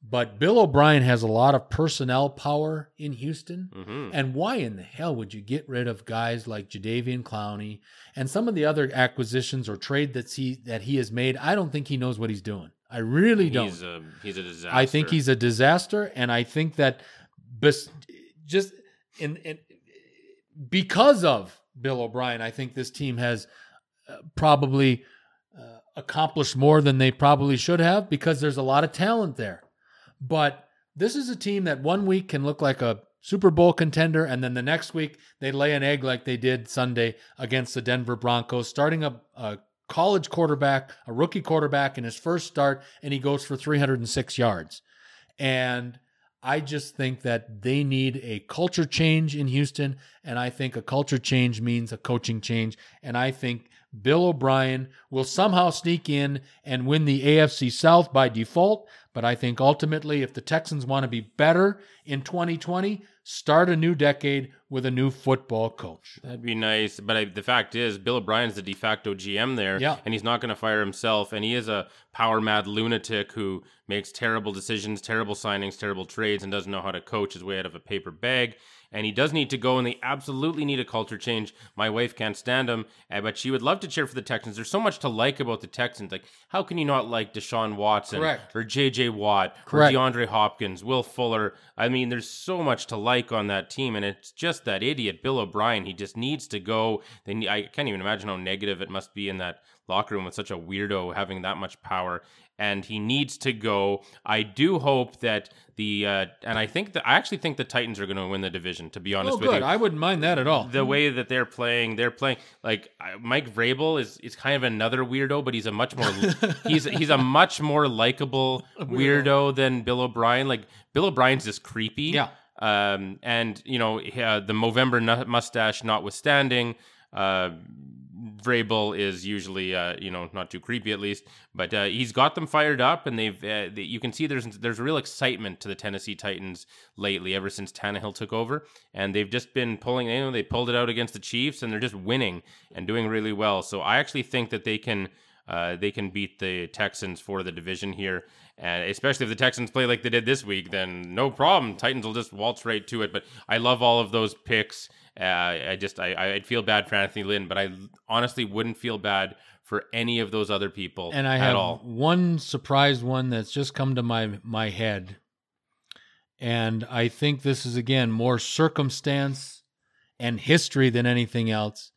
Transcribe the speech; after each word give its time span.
but 0.03 0.39
Bill 0.39 0.59
O'Brien 0.59 1.03
has 1.03 1.23
a 1.23 1.27
lot 1.27 1.55
of 1.55 1.71
personnel 1.71 2.29
power 2.29 2.91
in 2.99 3.13
Houston. 3.13 3.71
Mhm. 3.75 4.11
And 4.13 4.35
why 4.35 4.57
in 4.57 4.77
the 4.77 4.83
hell 4.83 5.17
would 5.17 5.33
you 5.33 5.41
get 5.41 5.67
rid 5.69 5.87
of 5.89 6.05
guys 6.05 6.47
like 6.47 6.69
Jadeveon 6.69 7.23
Clowney 7.23 7.81
and 8.15 8.29
some 8.29 8.47
of 8.49 8.55
the 8.55 8.67
other 8.67 8.91
acquisitions 8.93 9.69
or 9.69 9.77
trade 9.77 10.13
that 10.13 10.31
he 10.33 10.57
that 10.65 10.83
he 10.83 10.97
has 10.97 11.11
made? 11.11 11.37
I 11.39 11.55
don't 11.55 11.73
think 11.73 11.89
he 11.89 11.97
knows 11.97 12.19
what 12.19 12.29
he's 12.29 12.43
doing. 12.43 12.71
I 12.91 12.99
really 12.99 13.49
don't. 13.51 13.69
He's 13.69 13.83
a 13.83 14.03
he's 14.23 14.37
a 14.37 14.43
disaster. 14.43 14.77
I 14.77 14.87
think 14.87 15.09
he's 15.11 15.29
a 15.29 15.35
disaster, 15.37 16.13
and 16.15 16.31
I 16.31 16.43
think 16.45 16.77
that 16.77 17.01
bes- 17.61 17.89
just 18.47 18.73
in, 19.19 19.37
in 19.37 19.59
because 20.69 21.25
of 21.25 21.61
Bill 21.81 22.03
O'Brien, 22.03 22.41
I 22.41 22.51
think 22.51 22.75
this 22.75 22.91
team 22.91 23.17
has 23.17 23.47
uh, 24.09 24.17
probably 24.37 25.05
uh, 25.59 25.79
accomplished 25.97 26.57
more 26.57 26.81
than 26.81 26.99
they 26.99 27.11
probably 27.11 27.57
should 27.57 27.81
have 27.81 28.09
because 28.09 28.41
there's 28.41 28.57
a 28.57 28.63
lot 28.63 28.85
of 28.85 28.93
talent 28.93 29.37
there. 29.37 29.63
But 30.21 30.69
this 30.95 31.17
is 31.17 31.29
a 31.29 31.37
team 31.37 31.65
that 31.65 31.83
one 31.83 32.07
week 32.07 32.29
can 32.29 32.45
look 32.45 32.63
like 32.63 32.83
a 32.83 33.01
Super 33.21 33.51
Bowl 33.51 33.73
contender, 33.73 34.25
and 34.25 34.45
then 34.45 34.55
the 34.55 34.63
next 34.63 34.93
week 34.93 35.19
they 35.41 35.51
lay 35.51 35.73
an 35.73 35.83
egg 35.83 36.05
like 36.05 36.25
they 36.25 36.37
did 36.37 36.69
Sunday 36.69 37.17
against 37.39 37.75
the 37.75 37.81
Denver 37.81 38.17
Broncos, 38.17 38.69
starting 38.69 39.03
a, 39.03 39.21
a 39.35 39.59
college 39.89 40.29
quarterback, 40.29 40.91
a 41.07 41.13
rookie 41.13 41.41
quarterback 41.41 41.97
in 41.97 42.05
his 42.05 42.17
first 42.17 42.47
start, 42.47 42.83
and 43.03 43.13
he 43.13 43.19
goes 43.19 43.45
for 43.45 43.57
306 43.57 44.39
yards. 44.39 44.83
And 45.39 45.99
I 46.47 46.61
just 46.61 46.95
think 46.95 47.23
that 47.23 47.63
they 47.63 47.83
need 47.83 48.21
a 48.23 48.41
culture 48.41 48.85
change 48.85 49.35
in 49.35 49.47
Houston. 49.49 49.97
And 50.23 50.39
I 50.39 50.51
think 50.51 50.77
a 50.77 50.83
culture 50.83 51.19
change 51.19 51.63
means 51.63 51.91
a 51.91 51.97
coaching 51.97 52.43
change. 52.43 52.77
And 53.03 53.17
I 53.17 53.31
think 53.31 53.71
Bill 54.03 54.27
O'Brien 54.27 54.89
will 55.11 55.25
somehow 55.25 55.71
sneak 55.71 56.11
in 56.11 56.43
and 56.63 56.87
win 56.87 57.07
the 57.07 57.23
AFC 57.23 57.73
South 57.73 58.13
by 58.13 58.29
default. 58.29 58.87
But 59.15 59.25
I 59.25 59.35
think 59.35 59.59
ultimately, 59.59 60.23
if 60.23 60.35
the 60.35 60.43
Texans 60.43 60.85
want 60.85 61.05
to 61.05 61.09
be 61.09 61.21
better 61.21 61.81
in 62.05 62.21
2020, 62.21 63.03
start 63.25 63.71
a 63.71 63.77
new 63.77 63.95
decade 63.95 64.53
with 64.69 64.85
a 64.87 64.91
new 64.91 65.11
football 65.11 65.71
coach. 65.71 66.21
That'd 66.23 66.43
be 66.43 66.55
nice, 66.55 67.01
but 67.01 67.17
I, 67.17 67.25
the 67.25 67.43
fact 67.43 67.75
is, 67.75 67.97
Bill 67.99 68.17
O'Brien's 68.17 68.55
the 68.55 68.63
de 68.63 68.75
facto 68.75 69.15
GM 69.15 69.57
there, 69.57 69.81
Yeah. 69.81 69.97
and 70.05 70.13
he's 70.13 70.23
not 70.23 70.41
going 70.41 70.51
to 70.51 70.55
fire 70.57 70.81
himself. 70.81 71.33
And 71.33 71.43
he 71.45 71.55
is 71.55 71.69
a 71.69 71.89
power 72.13 72.41
mad 72.41 72.67
lunatic 72.67 73.33
who 73.33 73.63
makes 73.89 74.13
terrible 74.13 74.53
decisions, 74.53 75.01
terrible 75.01 75.35
signings, 75.35 75.79
terrible 75.79 76.05
trades, 76.05 76.43
and 76.43 76.53
doesn't 76.53 76.71
know 76.71 76.83
how 76.83 76.91
to 76.93 77.01
coach 77.01 77.33
his 77.33 77.43
way 77.43 77.59
out 77.59 77.67
of 77.67 77.75
a 77.75 77.81
paper 77.81 78.11
bag. 78.11 78.57
And 78.95 79.05
he 79.05 79.13
does 79.13 79.33
need 79.33 79.51
to 79.51 79.59
go, 79.59 79.77
and 79.77 79.87
they 79.87 79.99
absolutely 80.03 80.65
need 80.65 80.79
a 80.79 80.85
culture 80.85 81.19
change. 81.19 81.53
My 81.75 81.91
wife 81.91 82.15
can't 82.15 82.37
stand 82.37 82.71
him, 82.71 82.87
uh, 83.11 83.21
but 83.21 83.37
she 83.37 83.51
would 83.51 83.61
love 83.61 83.81
to 83.81 83.89
cheer 83.89 84.07
for 84.07 84.15
the 84.15 84.23
Texans. 84.23 84.55
There's 84.55 84.71
so 84.71 84.81
much 84.81 85.01
to 85.01 85.09
like 85.09 85.41
about 85.41 85.61
the 85.61 85.67
Texans. 85.67 86.13
Like, 86.13 86.23
how 86.49 86.63
can 86.63 86.79
you 86.79 86.85
not 86.85 87.09
like 87.09 87.35
Deshaun 87.35 87.75
Watson 87.75 88.21
Correct. 88.21 88.55
or 88.55 88.63
J.J. 88.63 89.09
Watt 89.09 89.57
Correct. 89.67 89.93
or 89.95 89.99
DeAndre 89.99 90.27
Hopkins, 90.27 90.85
Will 90.85 91.03
Fuller? 91.03 91.55
I 91.77 91.89
mean, 91.89 92.09
there's 92.09 92.31
so 92.31 92.63
much 92.63 92.87
to 92.87 92.97
like 92.97 93.33
on 93.33 93.49
that 93.49 93.69
team, 93.69 93.97
and 93.97 94.05
it's 94.05 94.31
just 94.31 94.65
that 94.65 94.85
idiot 94.85 95.25
Bill 95.25 95.41
O'Brien. 95.41 95.85
He 95.87 95.93
just 95.93 96.17
needs 96.17 96.47
to 96.49 96.61
go. 96.61 97.03
They, 97.25 97.49
I 97.49 97.63
can't 97.63 97.89
even 97.89 98.01
imagine 98.01 98.29
how 98.29 98.37
negative 98.37 98.81
it 98.81 98.91
must 98.91 99.13
be 99.13 99.29
in 99.29 99.39
that 99.39 99.59
locker 99.89 100.15
room 100.15 100.25
with 100.25 100.35
such 100.35 100.51
a 100.51 100.57
weirdo 100.57 101.15
having 101.15 101.43
that 101.43 101.57
much 101.57 101.81
power. 101.83 102.23
And 102.59 102.85
he 102.85 102.99
needs 103.01 103.37
to 103.39 103.53
go. 103.53 104.03
I 104.25 104.43
do 104.43 104.79
hope 104.79 105.19
that 105.21 105.49
the 105.77 106.07
uh, 106.07 106.27
and 106.45 106.57
I 106.57 106.69
think 106.69 106.93
that 106.93 107.05
I 107.05 107.15
actually 107.15 107.39
think 107.39 107.57
the 107.57 107.65
Titans 107.65 107.99
are 107.99 108.07
going 108.07 108.17
to 108.17 108.29
win 108.29 108.43
the 108.43 108.51
division. 108.51 108.91
To 108.91 109.01
be 109.01 109.13
honest 109.15 109.35
Oh, 109.35 109.39
with 109.39 109.51
good. 109.51 109.59
you, 109.61 109.65
I 109.65 109.75
wouldn't 109.75 110.01
mind 110.01 110.23
that 110.23 110.39
at 110.39 110.47
all. 110.47 110.65
the 110.69 110.85
way 110.85 111.11
that 111.11 111.29
they're 111.29 111.45
playing, 111.47 111.97
they're 111.97 112.13
playing 112.13 112.37
like 112.63 112.91
Mike 113.21 113.53
Vrabel 113.53 114.01
is 114.01 114.19
is 114.19 114.37
kind 114.37 114.55
of 114.55 114.63
another 114.63 115.05
weirdo, 115.05 115.45
but 115.45 115.53
he's 115.53 115.67
a 115.67 115.73
much 115.73 115.97
more 115.97 116.13
he's 116.67 116.85
he's 116.85 117.11
a 117.11 117.19
much 117.19 117.61
more 117.61 117.89
likable 117.89 118.65
weirdo 118.81 119.53
than 119.57 119.83
Bill 119.83 120.01
O'Brien. 120.03 120.47
Like 120.47 120.63
Bill 120.93 121.07
O'Brien's 121.07 121.45
just 121.45 121.65
creepy. 121.65 122.13
Yeah. 122.13 122.29
Um, 122.61 123.19
and 123.25 123.61
you 123.67 123.81
know 123.81 123.99
uh, 123.99 124.39
the 124.39 124.53
Movember 124.53 125.27
mustache 125.27 125.83
notwithstanding, 125.83 126.77
uh, 127.13 127.51
Vrabel 128.45 128.97
is 128.99 129.27
usually 129.27 129.75
uh, 129.75 129.97
you 130.01 130.11
know 130.11 130.29
not 130.33 130.51
too 130.51 130.61
creepy 130.61 130.93
at 130.93 131.01
least, 131.01 131.25
but 131.55 131.73
uh, 131.73 131.85
he's 131.85 132.13
got 132.13 132.35
them 132.35 132.47
fired 132.47 132.81
up, 132.81 133.07
and 133.07 133.19
they've 133.19 133.43
uh, 133.43 133.69
they, 133.73 133.83
you 133.83 133.99
can 133.99 134.13
see 134.13 134.27
there's 134.27 134.47
there's 134.59 134.79
real 134.79 134.97
excitement 134.97 135.61
to 135.61 135.69
the 135.69 135.75
Tennessee 135.75 136.15
Titans 136.15 136.67
lately 136.97 137.35
ever 137.35 137.51
since 137.51 137.73
Tannehill 137.73 138.15
took 138.15 138.33
over, 138.33 138.67
and 138.93 139.15
they've 139.15 139.31
just 139.31 139.55
been 139.55 139.77
pulling. 139.79 140.09
You 140.09 140.21
know, 140.21 140.31
they 140.31 140.43
pulled 140.43 140.69
it 140.69 140.77
out 140.77 140.89
against 140.89 141.15
the 141.15 141.21
Chiefs, 141.21 141.63
and 141.63 141.73
they're 141.73 141.81
just 141.81 141.95
winning 141.95 142.43
and 142.75 142.87
doing 142.87 143.09
really 143.09 143.33
well. 143.33 143.63
So 143.63 143.81
I 143.81 143.99
actually 143.99 144.23
think 144.23 144.51
that 144.51 144.65
they 144.65 144.79
can. 144.79 145.09
Uh, 145.47 145.77
they 145.77 145.91
can 145.91 146.09
beat 146.09 146.39
the 146.39 146.67
Texans 146.69 147.21
for 147.21 147.43
the 147.43 147.53
division 147.53 147.93
here, 147.93 148.25
and 148.57 148.89
especially 148.89 149.25
if 149.25 149.31
the 149.31 149.37
Texans 149.37 149.71
play 149.71 149.85
like 149.85 150.03
they 150.03 150.09
did 150.09 150.25
this 150.25 150.43
week, 150.43 150.71
then 150.71 151.15
no 151.15 151.31
problem. 151.31 151.77
Titans 151.77 152.07
will 152.07 152.15
just 152.15 152.33
waltz 152.33 152.65
right 152.65 152.87
to 152.87 153.03
it. 153.03 153.13
But 153.13 153.25
I 153.47 153.59
love 153.59 153.83
all 153.83 154.01
of 154.01 154.11
those 154.11 154.33
picks. 154.33 154.89
Uh, 155.19 155.25
I 155.25 155.77
just 155.79 156.01
I 156.01 156.35
I'd 156.35 156.47
feel 156.47 156.63
bad 156.63 156.89
for 156.89 156.97
Anthony 156.97 157.25
Lynn, 157.25 157.47
but 157.47 157.57
I 157.57 157.71
honestly 158.09 158.45
wouldn't 158.45 158.77
feel 158.77 158.99
bad 158.99 159.37
for 159.63 159.85
any 159.93 160.21
of 160.21 160.31
those 160.31 160.51
other 160.51 160.69
people 160.69 161.11
and 161.15 161.27
I 161.27 161.39
have 161.39 161.57
all. 161.57 161.81
one 161.83 162.39
surprise 162.39 163.03
one 163.03 163.31
that's 163.31 163.51
just 163.51 163.75
come 163.75 163.95
to 163.95 164.03
my 164.03 164.39
my 164.43 164.71
head, 164.71 165.17
and 166.41 166.85
I 166.91 167.09
think 167.09 167.43
this 167.43 167.65
is 167.65 167.77
again 167.77 168.11
more 168.11 168.39
circumstance 168.39 169.63
and 170.19 170.41
history 170.41 170.91
than 170.91 171.07
anything 171.07 171.51
else. 171.51 171.93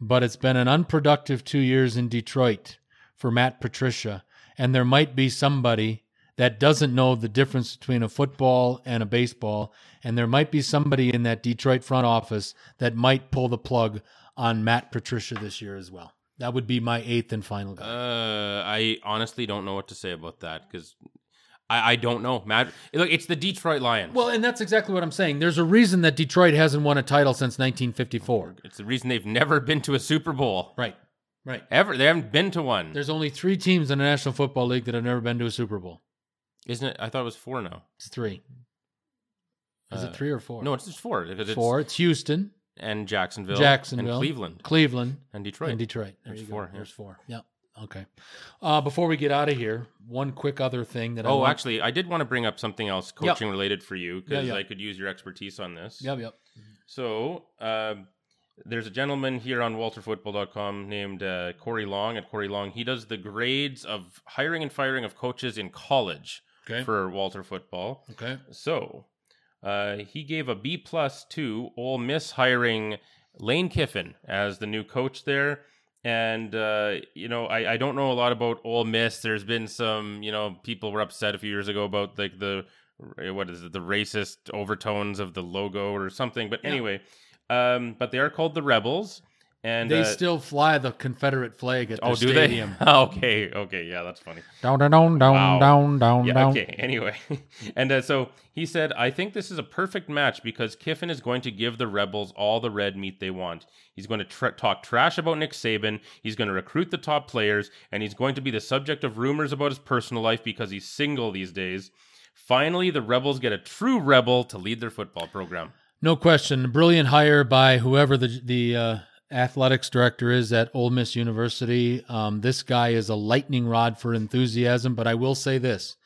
But 0.00 0.22
it's 0.22 0.36
been 0.36 0.56
an 0.56 0.68
unproductive 0.68 1.44
two 1.44 1.58
years 1.58 1.96
in 1.96 2.08
Detroit 2.08 2.78
for 3.16 3.30
Matt 3.30 3.60
Patricia, 3.60 4.24
and 4.56 4.74
there 4.74 4.84
might 4.84 5.16
be 5.16 5.28
somebody 5.28 6.04
that 6.38 6.58
doesn't 6.58 6.94
know 6.94 7.14
the 7.14 7.28
difference 7.28 7.76
between 7.76 8.02
a 8.02 8.08
football 8.08 8.80
and 8.86 9.02
a 9.02 9.06
baseball, 9.06 9.72
and 10.02 10.16
there 10.16 10.26
might 10.26 10.50
be 10.50 10.62
somebody 10.62 11.12
in 11.12 11.22
that 11.24 11.42
Detroit 11.42 11.84
front 11.84 12.06
office 12.06 12.54
that 12.78 12.96
might 12.96 13.30
pull 13.30 13.48
the 13.48 13.58
plug 13.58 14.00
on 14.36 14.64
Matt 14.64 14.90
Patricia 14.90 15.34
this 15.34 15.60
year 15.60 15.76
as 15.76 15.90
well. 15.90 16.12
That 16.38 16.54
would 16.54 16.66
be 16.66 16.80
my 16.80 17.02
eighth 17.04 17.32
and 17.32 17.44
final 17.44 17.74
guy. 17.74 17.84
Uh, 17.84 18.62
I 18.64 18.98
honestly 19.04 19.44
don't 19.44 19.64
know 19.64 19.74
what 19.74 19.88
to 19.88 19.94
say 19.96 20.12
about 20.12 20.40
that 20.40 20.70
because 20.70 20.94
I, 21.68 21.92
I 21.92 21.96
don't 21.96 22.22
know. 22.22 22.42
Matt, 22.46 22.68
look, 22.94 23.10
it's 23.10 23.26
the 23.26 23.34
Detroit 23.34 23.82
Lions. 23.82 24.14
Well, 24.14 24.28
and 24.28 24.42
that's 24.42 24.60
exactly 24.60 24.94
what 24.94 25.02
I'm 25.02 25.10
saying. 25.10 25.40
There's 25.40 25.58
a 25.58 25.64
reason 25.64 26.02
that 26.02 26.14
Detroit 26.14 26.54
hasn't 26.54 26.84
won 26.84 26.96
a 26.96 27.02
title 27.02 27.34
since 27.34 27.58
1954. 27.58 28.56
it's 28.64 28.76
the 28.76 28.84
reason 28.84 29.08
they've 29.08 29.26
never 29.26 29.58
been 29.60 29.80
to 29.82 29.94
a 29.94 29.98
Super 29.98 30.32
Bowl 30.32 30.74
Right. 30.78 30.94
Right. 31.44 31.64
ever. 31.70 31.96
They 31.96 32.04
haven't 32.04 32.30
been 32.30 32.50
to 32.52 32.62
one, 32.62 32.92
There's 32.92 33.10
only 33.10 33.30
three 33.30 33.56
teams 33.56 33.90
in 33.90 33.98
the 33.98 34.04
National 34.04 34.32
Football 34.32 34.66
League 34.68 34.84
that 34.84 34.94
have 34.94 35.04
never 35.04 35.20
been 35.20 35.38
to 35.40 35.46
a 35.46 35.50
Super 35.50 35.78
Bowl. 35.78 36.02
Isn't 36.68 36.86
it? 36.88 36.96
I 37.00 37.08
thought 37.08 37.22
it 37.22 37.24
was 37.24 37.36
four 37.36 37.60
now. 37.62 37.82
It's 37.96 38.08
three. 38.08 38.42
Is 39.90 40.04
Uh, 40.04 40.08
it 40.08 40.16
three 40.16 40.30
or 40.30 40.38
four? 40.38 40.62
No, 40.62 40.74
it's 40.74 40.84
just 40.86 41.00
four. 41.00 41.24
because 41.24 41.48
It's, 41.48 41.54
four. 41.54 41.80
It's 41.80 41.96
Houston, 41.96 42.52
and 42.76 43.08
Jacksonville, 43.08 43.56
Jacksonville, 43.56 44.14
and 44.14 44.18
Cleveland, 44.20 44.62
Cleveland, 44.62 45.16
and 45.32 45.42
Detroit. 45.42 45.70
and 45.70 45.78
Detroit. 45.78 46.14
There 46.24 46.34
There's 46.34 46.46
four, 46.48 46.66
go. 46.66 46.72
There's 46.74 46.90
four. 46.90 47.18
Yep. 47.26 47.44
Okay. 47.84 48.06
Uh, 48.60 48.80
before 48.80 49.06
we 49.06 49.16
get 49.16 49.30
out 49.30 49.48
of 49.48 49.56
here, 49.56 49.86
one 50.06 50.32
quick 50.32 50.60
other 50.60 50.84
thing 50.84 51.14
that 51.14 51.24
I 51.26 51.28
Oh, 51.30 51.46
actually, 51.46 51.80
I 51.80 51.90
did 51.92 52.08
want 52.08 52.20
to 52.20 52.24
bring 52.24 52.44
up 52.44 52.58
something 52.58 52.88
else 52.88 53.12
Yep. 53.20 53.30
coaching 53.36 53.48
related 53.50 53.82
for 53.84 53.94
you 53.96 54.20
because 54.20 54.48
yeah. 54.48 54.54
I 54.54 54.62
could 54.64 54.80
use 54.80 54.98
your 54.98 55.06
expertise 55.08 55.58
on 55.60 55.74
this. 55.74 56.02
Yep. 56.02 56.18
Yep. 56.18 56.34
So, 56.86 57.46
um, 57.60 58.08
there's 58.66 58.88
a 58.88 58.90
gentleman 58.90 59.38
here 59.38 59.62
on 59.62 59.76
walterfootball.com 59.76 60.88
named 60.88 61.22
uh, 61.22 61.52
Corey 61.54 61.86
Long 61.86 62.16
at 62.16 62.28
Corey 62.28 62.48
Long. 62.48 62.72
He 62.72 62.82
does 62.82 63.06
the 63.06 63.16
grades 63.16 63.84
of 63.84 64.20
hiring 64.26 64.62
and 64.64 64.72
firing 64.72 65.04
of 65.04 65.14
coaches 65.16 65.56
in 65.56 65.70
college 65.70 66.42
Okay. 66.68 66.84
for 66.84 67.08
Walter 67.08 67.42
Football. 67.42 68.04
Okay. 68.12 68.38
So 68.50 69.04
uh, 69.62 69.96
he 69.96 70.22
gave 70.24 70.48
a 70.48 70.54
B 70.54 70.76
plus 70.76 71.24
to 71.30 71.70
Ole 71.76 71.98
Miss 71.98 72.32
hiring 72.32 72.96
Lane 73.38 73.68
Kiffin 73.68 74.14
as 74.26 74.58
the 74.58 74.66
new 74.66 74.84
coach 74.84 75.24
there. 75.24 75.62
And 76.04 76.54
uh, 76.54 76.96
you 77.14 77.28
know, 77.28 77.46
I, 77.46 77.72
I 77.72 77.76
don't 77.76 77.96
know 77.96 78.12
a 78.12 78.14
lot 78.14 78.32
about 78.32 78.60
Ole 78.64 78.84
Miss. 78.84 79.20
There's 79.20 79.44
been 79.44 79.66
some, 79.66 80.22
you 80.22 80.30
know, 80.30 80.56
people 80.62 80.92
were 80.92 81.00
upset 81.00 81.34
a 81.34 81.38
few 81.38 81.50
years 81.50 81.68
ago 81.68 81.84
about 81.84 82.18
like 82.18 82.38
the 82.38 82.64
what 83.18 83.48
is 83.48 83.62
it, 83.62 83.72
the 83.72 83.80
racist 83.80 84.36
overtones 84.52 85.20
of 85.20 85.34
the 85.34 85.42
logo 85.42 85.92
or 85.92 86.10
something. 86.10 86.50
But 86.50 86.60
Yeah. 86.64 86.70
anyway, 86.70 87.00
um, 87.50 87.94
but 87.98 88.10
they 88.10 88.18
are 88.18 88.30
called 88.30 88.54
the 88.54 88.62
Rebels, 88.62 89.22
and 89.68 89.90
they 89.90 90.00
uh, 90.00 90.04
still 90.04 90.38
fly 90.38 90.78
the 90.78 90.92
Confederate 90.92 91.58
flag 91.58 91.90
at 91.90 92.00
the 92.00 92.04
oh, 92.06 92.14
do 92.14 92.28
stadium. 92.28 92.74
they? 92.80 92.86
okay, 92.90 93.50
okay, 93.52 93.84
yeah, 93.84 94.02
that's 94.02 94.20
funny. 94.20 94.42
Down, 94.62 94.78
down, 94.78 94.90
down, 94.90 95.18
down, 95.18 95.34
Wow. 95.34 95.58
down, 95.58 95.98
down, 95.98 96.24
Yeah, 96.26 96.32
down. 96.34 96.50
okay. 96.52 96.74
Anyway, 96.78 97.16
and 97.76 97.90
uh, 97.92 98.00
so 98.02 98.30
he 98.52 98.64
said, 98.66 98.92
I 98.94 99.10
think 99.10 99.32
this 99.34 99.50
is 99.50 99.58
a 99.58 99.62
perfect 99.62 100.08
match 100.08 100.42
because 100.42 100.74
Kiffin 100.74 101.10
is 101.10 101.20
going 101.20 101.40
to 101.42 101.50
give 101.50 101.76
the 101.78 101.86
Rebels 101.86 102.32
all 102.36 102.60
the 102.60 102.70
red 102.70 102.96
meat 102.96 103.20
they 103.20 103.30
want. 103.30 103.66
He's 103.94 104.06
going 104.06 104.18
to 104.20 104.24
tr- 104.24 104.48
talk 104.48 104.82
trash 104.82 105.18
about 105.18 105.38
Nick 105.38 105.52
Saban. 105.52 106.00
He's 106.22 106.36
going 106.36 106.48
to 106.48 106.54
recruit 106.54 106.90
the 106.90 106.98
top 106.98 107.28
players, 107.28 107.70
and 107.92 108.02
he's 108.02 108.14
going 108.14 108.34
to 108.36 108.40
be 108.40 108.50
the 108.50 108.60
subject 108.60 109.04
of 109.04 109.18
rumors 109.18 109.52
about 109.52 109.70
his 109.70 109.78
personal 109.78 110.22
life 110.22 110.42
because 110.42 110.70
he's 110.70 110.86
single 110.88 111.30
these 111.30 111.52
days. 111.52 111.90
Finally, 112.34 112.90
the 112.90 113.02
Rebels 113.02 113.38
get 113.40 113.52
a 113.52 113.58
true 113.58 113.98
rebel 114.00 114.44
to 114.44 114.56
lead 114.58 114.80
their 114.80 114.90
football 114.90 115.26
program. 115.26 115.72
No 116.00 116.14
question. 116.16 116.64
A 116.64 116.68
brilliant 116.68 117.08
hire 117.08 117.42
by 117.44 117.78
whoever 117.78 118.16
the 118.16 118.40
the 118.44 118.76
uh, 118.76 118.98
athletics 119.30 119.90
director 119.90 120.30
is 120.30 120.52
at 120.52 120.70
Ole 120.74 120.90
Miss 120.90 121.16
University. 121.16 122.04
Um, 122.08 122.40
this 122.40 122.62
guy 122.62 122.90
is 122.90 123.08
a 123.08 123.14
lightning 123.14 123.66
rod 123.66 123.98
for 123.98 124.14
enthusiasm. 124.14 124.94
But 124.94 125.06
I 125.06 125.14
will 125.14 125.34
say 125.34 125.58
this: 125.58 125.96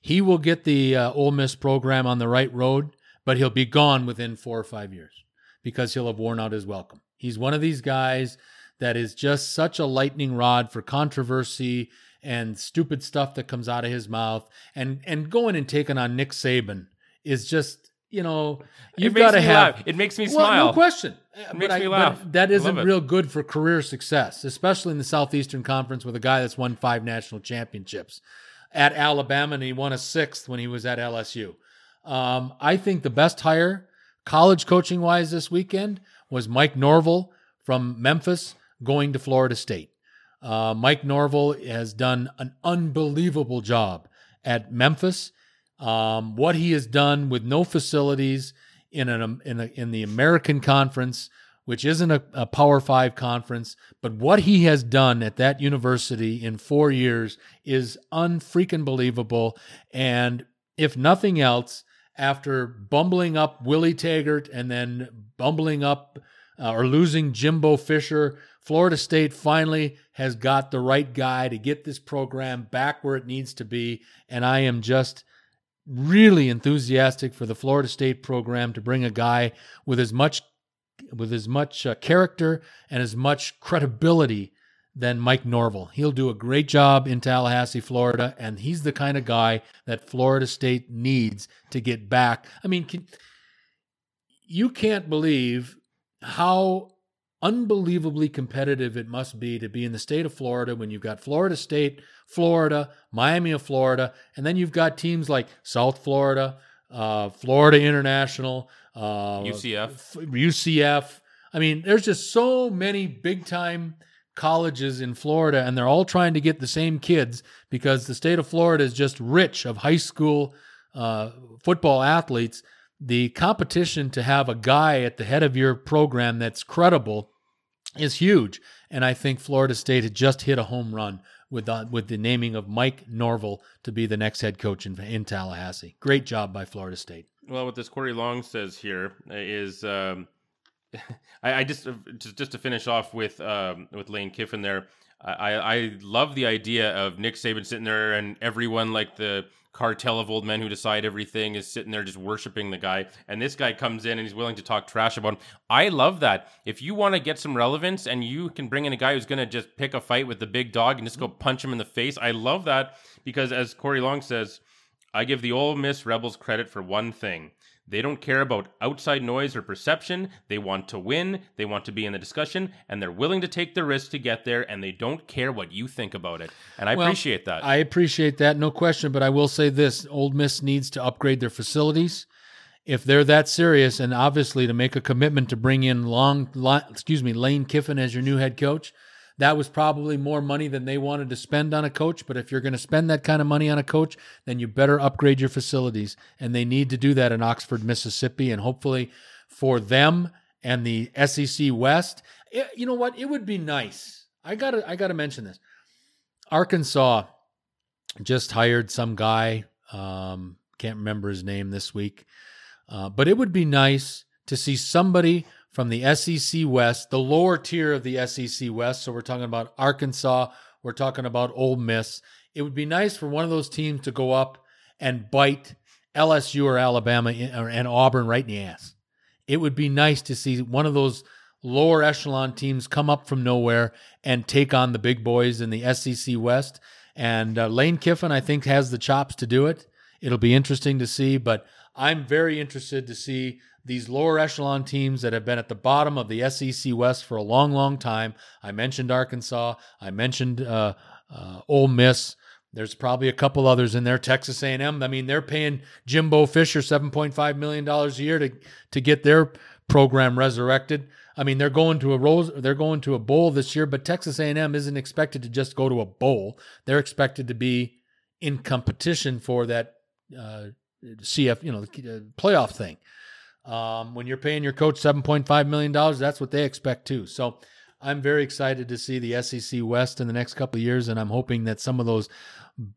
he 0.00 0.20
will 0.20 0.38
get 0.38 0.64
the 0.64 0.96
uh, 0.96 1.12
Ole 1.12 1.30
Miss 1.30 1.54
program 1.54 2.06
on 2.06 2.18
the 2.18 2.28
right 2.28 2.52
road, 2.52 2.90
but 3.24 3.36
he'll 3.36 3.50
be 3.50 3.66
gone 3.66 4.06
within 4.06 4.36
four 4.36 4.58
or 4.58 4.64
five 4.64 4.92
years 4.92 5.24
because 5.62 5.94
he'll 5.94 6.06
have 6.06 6.18
worn 6.18 6.40
out 6.40 6.52
his 6.52 6.66
welcome. 6.66 7.00
He's 7.16 7.38
one 7.38 7.54
of 7.54 7.60
these 7.60 7.80
guys 7.80 8.36
that 8.80 8.96
is 8.96 9.14
just 9.14 9.54
such 9.54 9.78
a 9.78 9.86
lightning 9.86 10.34
rod 10.34 10.72
for 10.72 10.82
controversy 10.82 11.90
and 12.22 12.58
stupid 12.58 13.02
stuff 13.02 13.34
that 13.34 13.48
comes 13.48 13.68
out 13.68 13.84
of 13.84 13.90
his 13.90 14.08
mouth. 14.08 14.48
And 14.74 15.00
and 15.04 15.30
going 15.30 15.56
and 15.56 15.68
taking 15.68 15.98
on 15.98 16.16
Nick 16.16 16.30
Saban 16.30 16.88
is 17.24 17.48
just 17.48 17.81
you 18.12 18.22
know 18.22 18.60
you've 18.96 19.14
got 19.14 19.32
to 19.32 19.40
have. 19.40 19.74
laugh. 19.76 19.82
It 19.86 19.96
makes 19.96 20.16
me 20.18 20.26
Well, 20.26 20.34
smile. 20.46 20.66
no 20.66 20.72
question. 20.72 21.16
It 21.34 21.56
makes 21.56 21.74
me 21.74 21.88
laugh. 21.88 22.20
that 22.32 22.50
I 22.50 22.54
isn't 22.54 22.76
real 22.76 23.00
good 23.00 23.30
for 23.30 23.42
career 23.42 23.82
success, 23.82 24.44
especially 24.44 24.92
in 24.92 24.98
the 24.98 25.04
Southeastern 25.04 25.62
Conference 25.62 26.04
with 26.04 26.14
a 26.14 26.20
guy 26.20 26.40
that's 26.40 26.56
won 26.58 26.76
five 26.76 27.02
national 27.02 27.40
championships 27.40 28.20
at 28.72 28.92
Alabama, 28.92 29.54
and 29.54 29.62
he 29.62 29.72
won 29.72 29.92
a 29.92 29.98
sixth 29.98 30.48
when 30.48 30.60
he 30.60 30.66
was 30.66 30.86
at 30.86 30.98
LSU. 30.98 31.54
Um, 32.04 32.52
I 32.60 32.76
think 32.76 33.02
the 33.02 33.10
best 33.10 33.40
hire, 33.40 33.88
college 34.24 34.66
coaching 34.66 35.00
wise, 35.00 35.30
this 35.30 35.50
weekend 35.50 36.00
was 36.30 36.48
Mike 36.48 36.76
Norvell 36.76 37.32
from 37.64 37.96
Memphis 38.00 38.54
going 38.82 39.12
to 39.12 39.18
Florida 39.18 39.54
State. 39.54 39.90
Uh, 40.42 40.74
Mike 40.76 41.04
Norvell 41.04 41.52
has 41.52 41.92
done 41.94 42.28
an 42.38 42.54
unbelievable 42.64 43.60
job 43.60 44.08
at 44.44 44.72
Memphis. 44.72 45.30
Um, 45.82 46.36
what 46.36 46.54
he 46.54 46.70
has 46.72 46.86
done 46.86 47.28
with 47.28 47.42
no 47.42 47.64
facilities 47.64 48.54
in 48.92 49.08
an 49.08 49.42
in 49.44 49.58
a, 49.58 49.64
in 49.74 49.90
the 49.90 50.04
American 50.04 50.60
Conference, 50.60 51.28
which 51.64 51.84
isn't 51.84 52.10
a, 52.10 52.22
a 52.32 52.46
Power 52.46 52.78
Five 52.78 53.16
conference, 53.16 53.76
but 54.00 54.12
what 54.12 54.40
he 54.40 54.62
has 54.64 54.84
done 54.84 55.24
at 55.24 55.36
that 55.36 55.60
university 55.60 56.44
in 56.44 56.56
four 56.56 56.92
years 56.92 57.36
is 57.64 57.98
unfreaking 58.12 58.84
believable. 58.84 59.58
And 59.92 60.46
if 60.76 60.96
nothing 60.96 61.40
else, 61.40 61.82
after 62.16 62.66
bumbling 62.66 63.36
up 63.36 63.64
Willie 63.64 63.94
Taggart 63.94 64.48
and 64.48 64.70
then 64.70 65.08
bumbling 65.36 65.82
up 65.82 66.18
uh, 66.60 66.72
or 66.72 66.86
losing 66.86 67.32
Jimbo 67.32 67.76
Fisher, 67.76 68.38
Florida 68.60 68.96
State 68.96 69.32
finally 69.32 69.96
has 70.12 70.36
got 70.36 70.70
the 70.70 70.78
right 70.78 71.12
guy 71.12 71.48
to 71.48 71.58
get 71.58 71.82
this 71.82 71.98
program 71.98 72.68
back 72.70 73.02
where 73.02 73.16
it 73.16 73.26
needs 73.26 73.52
to 73.54 73.64
be. 73.64 74.02
And 74.28 74.44
I 74.44 74.60
am 74.60 74.80
just 74.82 75.24
really 75.86 76.48
enthusiastic 76.48 77.34
for 77.34 77.46
the 77.46 77.54
Florida 77.54 77.88
State 77.88 78.22
program 78.22 78.72
to 78.72 78.80
bring 78.80 79.04
a 79.04 79.10
guy 79.10 79.52
with 79.86 79.98
as 79.98 80.12
much 80.12 80.42
with 81.12 81.32
as 81.32 81.48
much 81.48 81.84
uh, 81.84 81.94
character 81.96 82.62
and 82.90 83.02
as 83.02 83.16
much 83.16 83.58
credibility 83.60 84.52
than 84.94 85.18
Mike 85.18 85.44
Norvell. 85.44 85.86
He'll 85.86 86.12
do 86.12 86.28
a 86.28 86.34
great 86.34 86.68
job 86.68 87.08
in 87.08 87.20
Tallahassee, 87.20 87.80
Florida, 87.80 88.34
and 88.38 88.58
he's 88.58 88.82
the 88.82 88.92
kind 88.92 89.16
of 89.16 89.24
guy 89.24 89.62
that 89.86 90.08
Florida 90.08 90.46
State 90.46 90.90
needs 90.90 91.48
to 91.70 91.80
get 91.80 92.08
back. 92.08 92.46
I 92.62 92.68
mean, 92.68 92.84
can, 92.84 93.06
you 94.46 94.70
can't 94.70 95.08
believe 95.08 95.76
how 96.20 96.91
unbelievably 97.42 98.28
competitive 98.28 98.96
it 98.96 99.08
must 99.08 99.40
be 99.40 99.58
to 99.58 99.68
be 99.68 99.84
in 99.84 99.92
the 99.92 99.98
state 99.98 100.24
of 100.24 100.32
Florida 100.32 100.76
when 100.76 100.90
you've 100.90 101.02
got 101.02 101.20
Florida 101.20 101.56
State, 101.56 102.00
Florida, 102.26 102.90
Miami 103.10 103.50
of 103.50 103.60
Florida, 103.60 104.14
and 104.36 104.46
then 104.46 104.56
you've 104.56 104.72
got 104.72 104.96
teams 104.96 105.28
like 105.28 105.48
South 105.64 106.02
Florida, 106.04 106.58
uh, 106.90 107.28
Florida 107.30 107.80
International, 107.80 108.70
uh, 108.94 109.40
UCF. 109.40 110.14
UCF. 110.14 111.20
I 111.52 111.58
mean, 111.58 111.82
there's 111.84 112.04
just 112.04 112.32
so 112.32 112.70
many 112.70 113.06
big 113.06 113.44
time 113.44 113.96
colleges 114.34 115.00
in 115.00 115.14
Florida, 115.14 115.64
and 115.66 115.76
they're 115.76 115.88
all 115.88 116.04
trying 116.04 116.34
to 116.34 116.40
get 116.40 116.60
the 116.60 116.66
same 116.66 116.98
kids 116.98 117.42
because 117.70 118.06
the 118.06 118.14
state 118.14 118.38
of 118.38 118.46
Florida 118.46 118.84
is 118.84 118.94
just 118.94 119.18
rich 119.20 119.66
of 119.66 119.78
high 119.78 119.96
school 119.96 120.54
uh, 120.94 121.30
football 121.62 122.02
athletes. 122.02 122.62
The 123.00 123.30
competition 123.30 124.10
to 124.10 124.22
have 124.22 124.48
a 124.48 124.54
guy 124.54 125.02
at 125.02 125.16
the 125.16 125.24
head 125.24 125.42
of 125.42 125.56
your 125.56 125.74
program 125.74 126.38
that's 126.38 126.62
credible 126.62 127.31
is 127.96 128.14
huge, 128.14 128.60
and 128.90 129.04
I 129.04 129.14
think 129.14 129.40
Florida 129.40 129.74
State 129.74 130.04
had 130.04 130.14
just 130.14 130.42
hit 130.42 130.58
a 130.58 130.64
home 130.64 130.94
run 130.94 131.20
with 131.50 131.66
the, 131.66 131.86
with 131.90 132.08
the 132.08 132.16
naming 132.16 132.54
of 132.54 132.68
Mike 132.68 133.08
Norvell 133.08 133.62
to 133.82 133.92
be 133.92 134.06
the 134.06 134.16
next 134.16 134.40
head 134.40 134.58
coach 134.58 134.86
in, 134.86 134.98
in 135.00 135.24
Tallahassee. 135.24 135.96
Great 136.00 136.24
job 136.24 136.52
by 136.52 136.64
Florida 136.64 136.96
State. 136.96 137.26
Well, 137.48 137.66
what 137.66 137.74
this 137.74 137.88
Corey 137.88 138.12
Long 138.12 138.42
says 138.42 138.78
here 138.78 139.12
is, 139.28 139.84
um, 139.84 140.28
I, 141.42 141.54
I 141.54 141.64
just 141.64 141.88
just 142.18 142.36
just 142.36 142.52
to 142.52 142.58
finish 142.58 142.86
off 142.86 143.12
with 143.12 143.40
um, 143.40 143.88
with 143.92 144.08
Lane 144.08 144.30
Kiffin 144.30 144.62
there. 144.62 144.86
I, 145.24 145.54
I 145.54 145.92
love 146.02 146.34
the 146.34 146.46
idea 146.46 146.90
of 146.96 147.20
Nick 147.20 147.36
Saban 147.36 147.64
sitting 147.64 147.84
there 147.84 148.14
and 148.14 148.36
everyone 148.42 148.92
like 148.92 149.14
the 149.14 149.44
cartel 149.72 150.20
of 150.20 150.30
old 150.30 150.44
men 150.44 150.60
who 150.60 150.68
decide 150.68 151.04
everything 151.04 151.54
is 151.54 151.66
sitting 151.66 151.90
there 151.90 152.04
just 152.04 152.18
worshiping 152.18 152.70
the 152.70 152.78
guy. 152.78 153.06
And 153.28 153.40
this 153.40 153.54
guy 153.54 153.72
comes 153.72 154.04
in 154.04 154.18
and 154.18 154.20
he's 154.20 154.34
willing 154.34 154.56
to 154.56 154.62
talk 154.62 154.86
trash 154.86 155.16
about 155.16 155.34
him. 155.34 155.38
I 155.70 155.88
love 155.88 156.20
that. 156.20 156.48
If 156.66 156.82
you 156.82 156.94
want 156.94 157.14
to 157.14 157.20
get 157.20 157.38
some 157.38 157.56
relevance 157.56 158.06
and 158.06 158.22
you 158.22 158.50
can 158.50 158.68
bring 158.68 158.84
in 158.84 158.92
a 158.92 158.96
guy 158.96 159.14
who's 159.14 159.26
going 159.26 159.38
to 159.38 159.46
just 159.46 159.76
pick 159.76 159.94
a 159.94 160.00
fight 160.00 160.26
with 160.26 160.40
the 160.40 160.46
big 160.46 160.72
dog 160.72 160.98
and 160.98 161.06
just 161.06 161.18
go 161.18 161.28
punch 161.28 161.64
him 161.64 161.72
in 161.72 161.78
the 161.78 161.84
face, 161.84 162.18
I 162.18 162.32
love 162.32 162.64
that 162.66 162.98
because 163.24 163.50
as 163.50 163.74
Corey 163.74 164.00
Long 164.00 164.20
says, 164.20 164.60
I 165.14 165.24
give 165.24 165.42
the 165.42 165.52
Ole 165.52 165.76
Miss 165.76 166.06
Rebels 166.06 166.36
credit 166.36 166.68
for 166.68 166.80
one 166.80 167.12
thing. 167.12 167.50
They 167.92 168.00
don't 168.00 168.22
care 168.22 168.40
about 168.40 168.68
outside 168.80 169.22
noise 169.22 169.54
or 169.54 169.60
perception. 169.60 170.30
They 170.48 170.56
want 170.56 170.88
to 170.88 170.98
win. 170.98 171.40
They 171.56 171.66
want 171.66 171.84
to 171.84 171.92
be 171.92 172.06
in 172.06 172.14
the 172.14 172.18
discussion, 172.18 172.72
and 172.88 173.02
they're 173.02 173.12
willing 173.12 173.42
to 173.42 173.48
take 173.48 173.74
the 173.74 173.84
risk 173.84 174.12
to 174.12 174.18
get 174.18 174.46
there, 174.46 174.62
and 174.70 174.82
they 174.82 174.92
don't 174.92 175.28
care 175.28 175.52
what 175.52 175.72
you 175.72 175.86
think 175.86 176.14
about 176.14 176.40
it. 176.40 176.50
And 176.78 176.88
I 176.88 176.94
Well, 176.94 177.06
appreciate 177.06 177.44
that. 177.44 177.62
I 177.62 177.76
appreciate 177.76 178.38
that, 178.38 178.56
no 178.56 178.70
question. 178.70 179.12
But 179.12 179.22
I 179.22 179.28
will 179.28 179.46
say 179.46 179.68
this: 179.68 180.06
Ole 180.10 180.30
Miss 180.30 180.62
needs 180.62 180.88
to 180.90 181.04
upgrade 181.04 181.40
their 181.40 181.50
facilities. 181.50 182.26
If 182.86 183.04
they're 183.04 183.24
that 183.24 183.46
serious, 183.46 184.00
and 184.00 184.14
obviously 184.14 184.66
to 184.66 184.72
make 184.72 184.96
a 184.96 185.02
commitment 185.02 185.50
to 185.50 185.56
bring 185.56 185.82
in 185.82 186.06
long, 186.06 186.48
Li- 186.54 186.80
excuse 186.88 187.22
me, 187.22 187.34
Lane 187.34 187.66
Kiffin 187.66 187.98
as 187.98 188.14
your 188.14 188.22
new 188.22 188.38
head 188.38 188.56
coach, 188.56 188.94
that 189.42 189.56
was 189.56 189.68
probably 189.68 190.16
more 190.16 190.40
money 190.40 190.68
than 190.68 190.84
they 190.84 190.98
wanted 190.98 191.28
to 191.28 191.34
spend 191.36 191.74
on 191.74 191.84
a 191.84 191.90
coach. 191.90 192.26
But 192.26 192.36
if 192.36 192.52
you're 192.52 192.60
going 192.60 192.74
to 192.74 192.78
spend 192.78 193.10
that 193.10 193.24
kind 193.24 193.40
of 193.42 193.48
money 193.48 193.68
on 193.68 193.76
a 193.76 193.82
coach, 193.82 194.16
then 194.44 194.60
you 194.60 194.68
better 194.68 195.00
upgrade 195.00 195.40
your 195.40 195.48
facilities, 195.48 196.16
and 196.38 196.54
they 196.54 196.64
need 196.64 196.90
to 196.90 196.96
do 196.96 197.12
that 197.14 197.32
in 197.32 197.42
Oxford, 197.42 197.82
Mississippi, 197.82 198.52
and 198.52 198.60
hopefully 198.62 199.10
for 199.48 199.80
them 199.80 200.30
and 200.62 200.86
the 200.86 201.10
SEC 201.26 201.72
West. 201.72 202.22
It- 202.52 202.70
you 202.76 202.86
know 202.86 202.94
what? 202.94 203.18
It 203.18 203.24
would 203.24 203.44
be 203.44 203.58
nice. 203.58 204.26
I 204.44 204.54
gotta, 204.54 204.88
I 204.88 204.94
gotta 204.94 205.14
mention 205.14 205.44
this. 205.44 205.58
Arkansas 206.50 207.24
just 208.22 208.52
hired 208.52 208.90
some 208.90 209.16
guy. 209.16 209.64
Um, 209.92 210.56
can't 210.78 210.98
remember 210.98 211.28
his 211.28 211.42
name 211.42 211.70
this 211.70 211.92
week. 211.92 212.26
Uh, 212.88 213.08
but 213.08 213.26
it 213.26 213.36
would 213.36 213.52
be 213.52 213.64
nice 213.64 214.24
to 214.46 214.56
see 214.56 214.76
somebody 214.76 215.46
from 215.72 215.88
the 215.88 216.14
SEC 216.14 216.62
West, 216.66 217.10
the 217.10 217.18
lower 217.18 217.56
tier 217.56 217.92
of 217.92 218.02
the 218.02 218.26
SEC 218.26 218.70
West. 218.70 219.02
So 219.02 219.12
we're 219.12 219.22
talking 219.22 219.44
about 219.44 219.72
Arkansas. 219.78 220.48
We're 220.82 220.92
talking 220.92 221.24
about 221.24 221.52
Ole 221.54 221.76
Miss. 221.76 222.20
It 222.54 222.62
would 222.62 222.74
be 222.74 222.86
nice 222.86 223.16
for 223.16 223.28
one 223.28 223.44
of 223.44 223.50
those 223.50 223.68
teams 223.68 224.02
to 224.02 224.10
go 224.10 224.32
up 224.32 224.58
and 225.00 225.30
bite 225.30 225.74
LSU 226.14 226.64
or 226.64 226.78
Alabama 226.78 227.30
or, 227.30 227.68
and 227.68 227.88
Auburn 227.88 228.26
right 228.26 228.44
in 228.44 228.48
the 228.48 228.62
ass. 228.62 228.94
It 229.48 229.56
would 229.56 229.74
be 229.74 229.88
nice 229.88 230.22
to 230.22 230.36
see 230.36 230.60
one 230.60 230.86
of 230.86 230.94
those 230.94 231.24
lower 231.62 232.02
echelon 232.02 232.54
teams 232.54 232.86
come 232.86 233.08
up 233.08 233.26
from 233.26 233.42
nowhere 233.42 233.92
and 234.22 234.46
take 234.46 234.74
on 234.74 234.92
the 234.92 234.98
big 234.98 235.24
boys 235.24 235.60
in 235.60 235.70
the 235.70 235.94
SEC 235.94 236.36
West. 236.38 236.80
And 237.16 237.58
uh, 237.58 237.68
Lane 237.68 237.98
Kiffin, 237.98 238.32
I 238.32 238.40
think, 238.40 238.64
has 238.64 238.90
the 238.90 238.98
chops 238.98 239.34
to 239.36 239.46
do 239.46 239.66
it. 239.66 239.86
It'll 240.20 240.38
be 240.38 240.54
interesting 240.54 240.98
to 240.98 241.06
see, 241.06 241.36
but 241.36 241.66
I'm 241.94 242.26
very 242.26 242.60
interested 242.60 243.06
to 243.06 243.14
see 243.14 243.60
these 243.84 244.08
lower 244.08 244.38
echelon 244.38 244.84
teams 244.84 245.22
that 245.22 245.32
have 245.32 245.44
been 245.44 245.58
at 245.58 245.68
the 245.68 245.74
bottom 245.74 246.16
of 246.16 246.28
the 246.28 246.48
SEC 246.50 246.94
West 246.94 247.24
for 247.24 247.36
a 247.36 247.42
long, 247.42 247.72
long 247.72 247.98
time. 247.98 248.34
I 248.62 248.72
mentioned 248.72 249.10
Arkansas. 249.10 249.74
I 250.00 250.10
mentioned 250.10 250.60
uh, 250.60 250.94
uh, 251.34 251.60
Ole 251.68 251.88
Miss. 251.88 252.36
There's 252.72 252.94
probably 252.94 253.28
a 253.28 253.34
couple 253.34 253.66
others 253.66 253.94
in 253.94 254.04
there. 254.04 254.18
Texas 254.18 254.62
A&M. 254.62 255.02
I 255.02 255.08
mean, 255.08 255.26
they're 255.26 255.42
paying 255.42 255.82
Jimbo 256.06 256.46
Fisher 256.46 256.80
7.5 256.80 257.56
million 257.56 257.84
dollars 257.84 258.18
a 258.18 258.22
year 258.22 258.38
to 258.38 258.50
to 258.92 259.00
get 259.00 259.22
their 259.22 259.52
program 259.88 260.38
resurrected. 260.38 261.08
I 261.36 261.44
mean, 261.44 261.58
they're 261.58 261.70
going 261.70 261.98
to 262.00 262.12
a 262.12 262.18
rose, 262.18 262.50
they're 262.56 262.74
going 262.74 263.00
to 263.02 263.14
a 263.14 263.18
bowl 263.18 263.50
this 263.50 263.74
year, 263.74 263.86
but 263.86 264.04
Texas 264.04 264.38
A&M 264.38 264.74
isn't 264.74 264.96
expected 264.96 265.42
to 265.42 265.48
just 265.48 265.74
go 265.74 265.88
to 265.88 266.00
a 266.00 266.06
bowl. 266.06 266.58
They're 266.84 266.98
expected 266.98 267.48
to 267.48 267.54
be 267.54 268.00
in 268.40 268.58
competition 268.58 269.40
for 269.40 269.66
that 269.66 269.94
uh, 270.38 270.66
CF, 271.04 271.62
you 271.62 271.72
know, 271.72 271.82
uh, 271.82 272.20
playoff 272.38 272.70
thing. 272.70 272.96
Um, 273.64 274.14
when 274.14 274.26
you're 274.26 274.36
paying 274.36 274.64
your 274.64 274.72
coach 274.72 275.00
$7.5 275.00 275.66
million, 275.68 275.92
that's 275.92 276.40
what 276.40 276.50
they 276.50 276.64
expect 276.64 277.06
too. 277.06 277.26
So 277.26 277.58
I'm 278.00 278.20
very 278.20 278.42
excited 278.42 278.88
to 278.88 278.98
see 278.98 279.18
the 279.18 279.40
SEC 279.42 279.80
West 279.82 280.20
in 280.20 280.26
the 280.26 280.32
next 280.32 280.54
couple 280.54 280.78
of 280.78 280.82
years, 280.82 281.08
and 281.08 281.20
I'm 281.20 281.28
hoping 281.28 281.64
that 281.64 281.80
some 281.80 282.00
of 282.00 282.06
those 282.06 282.28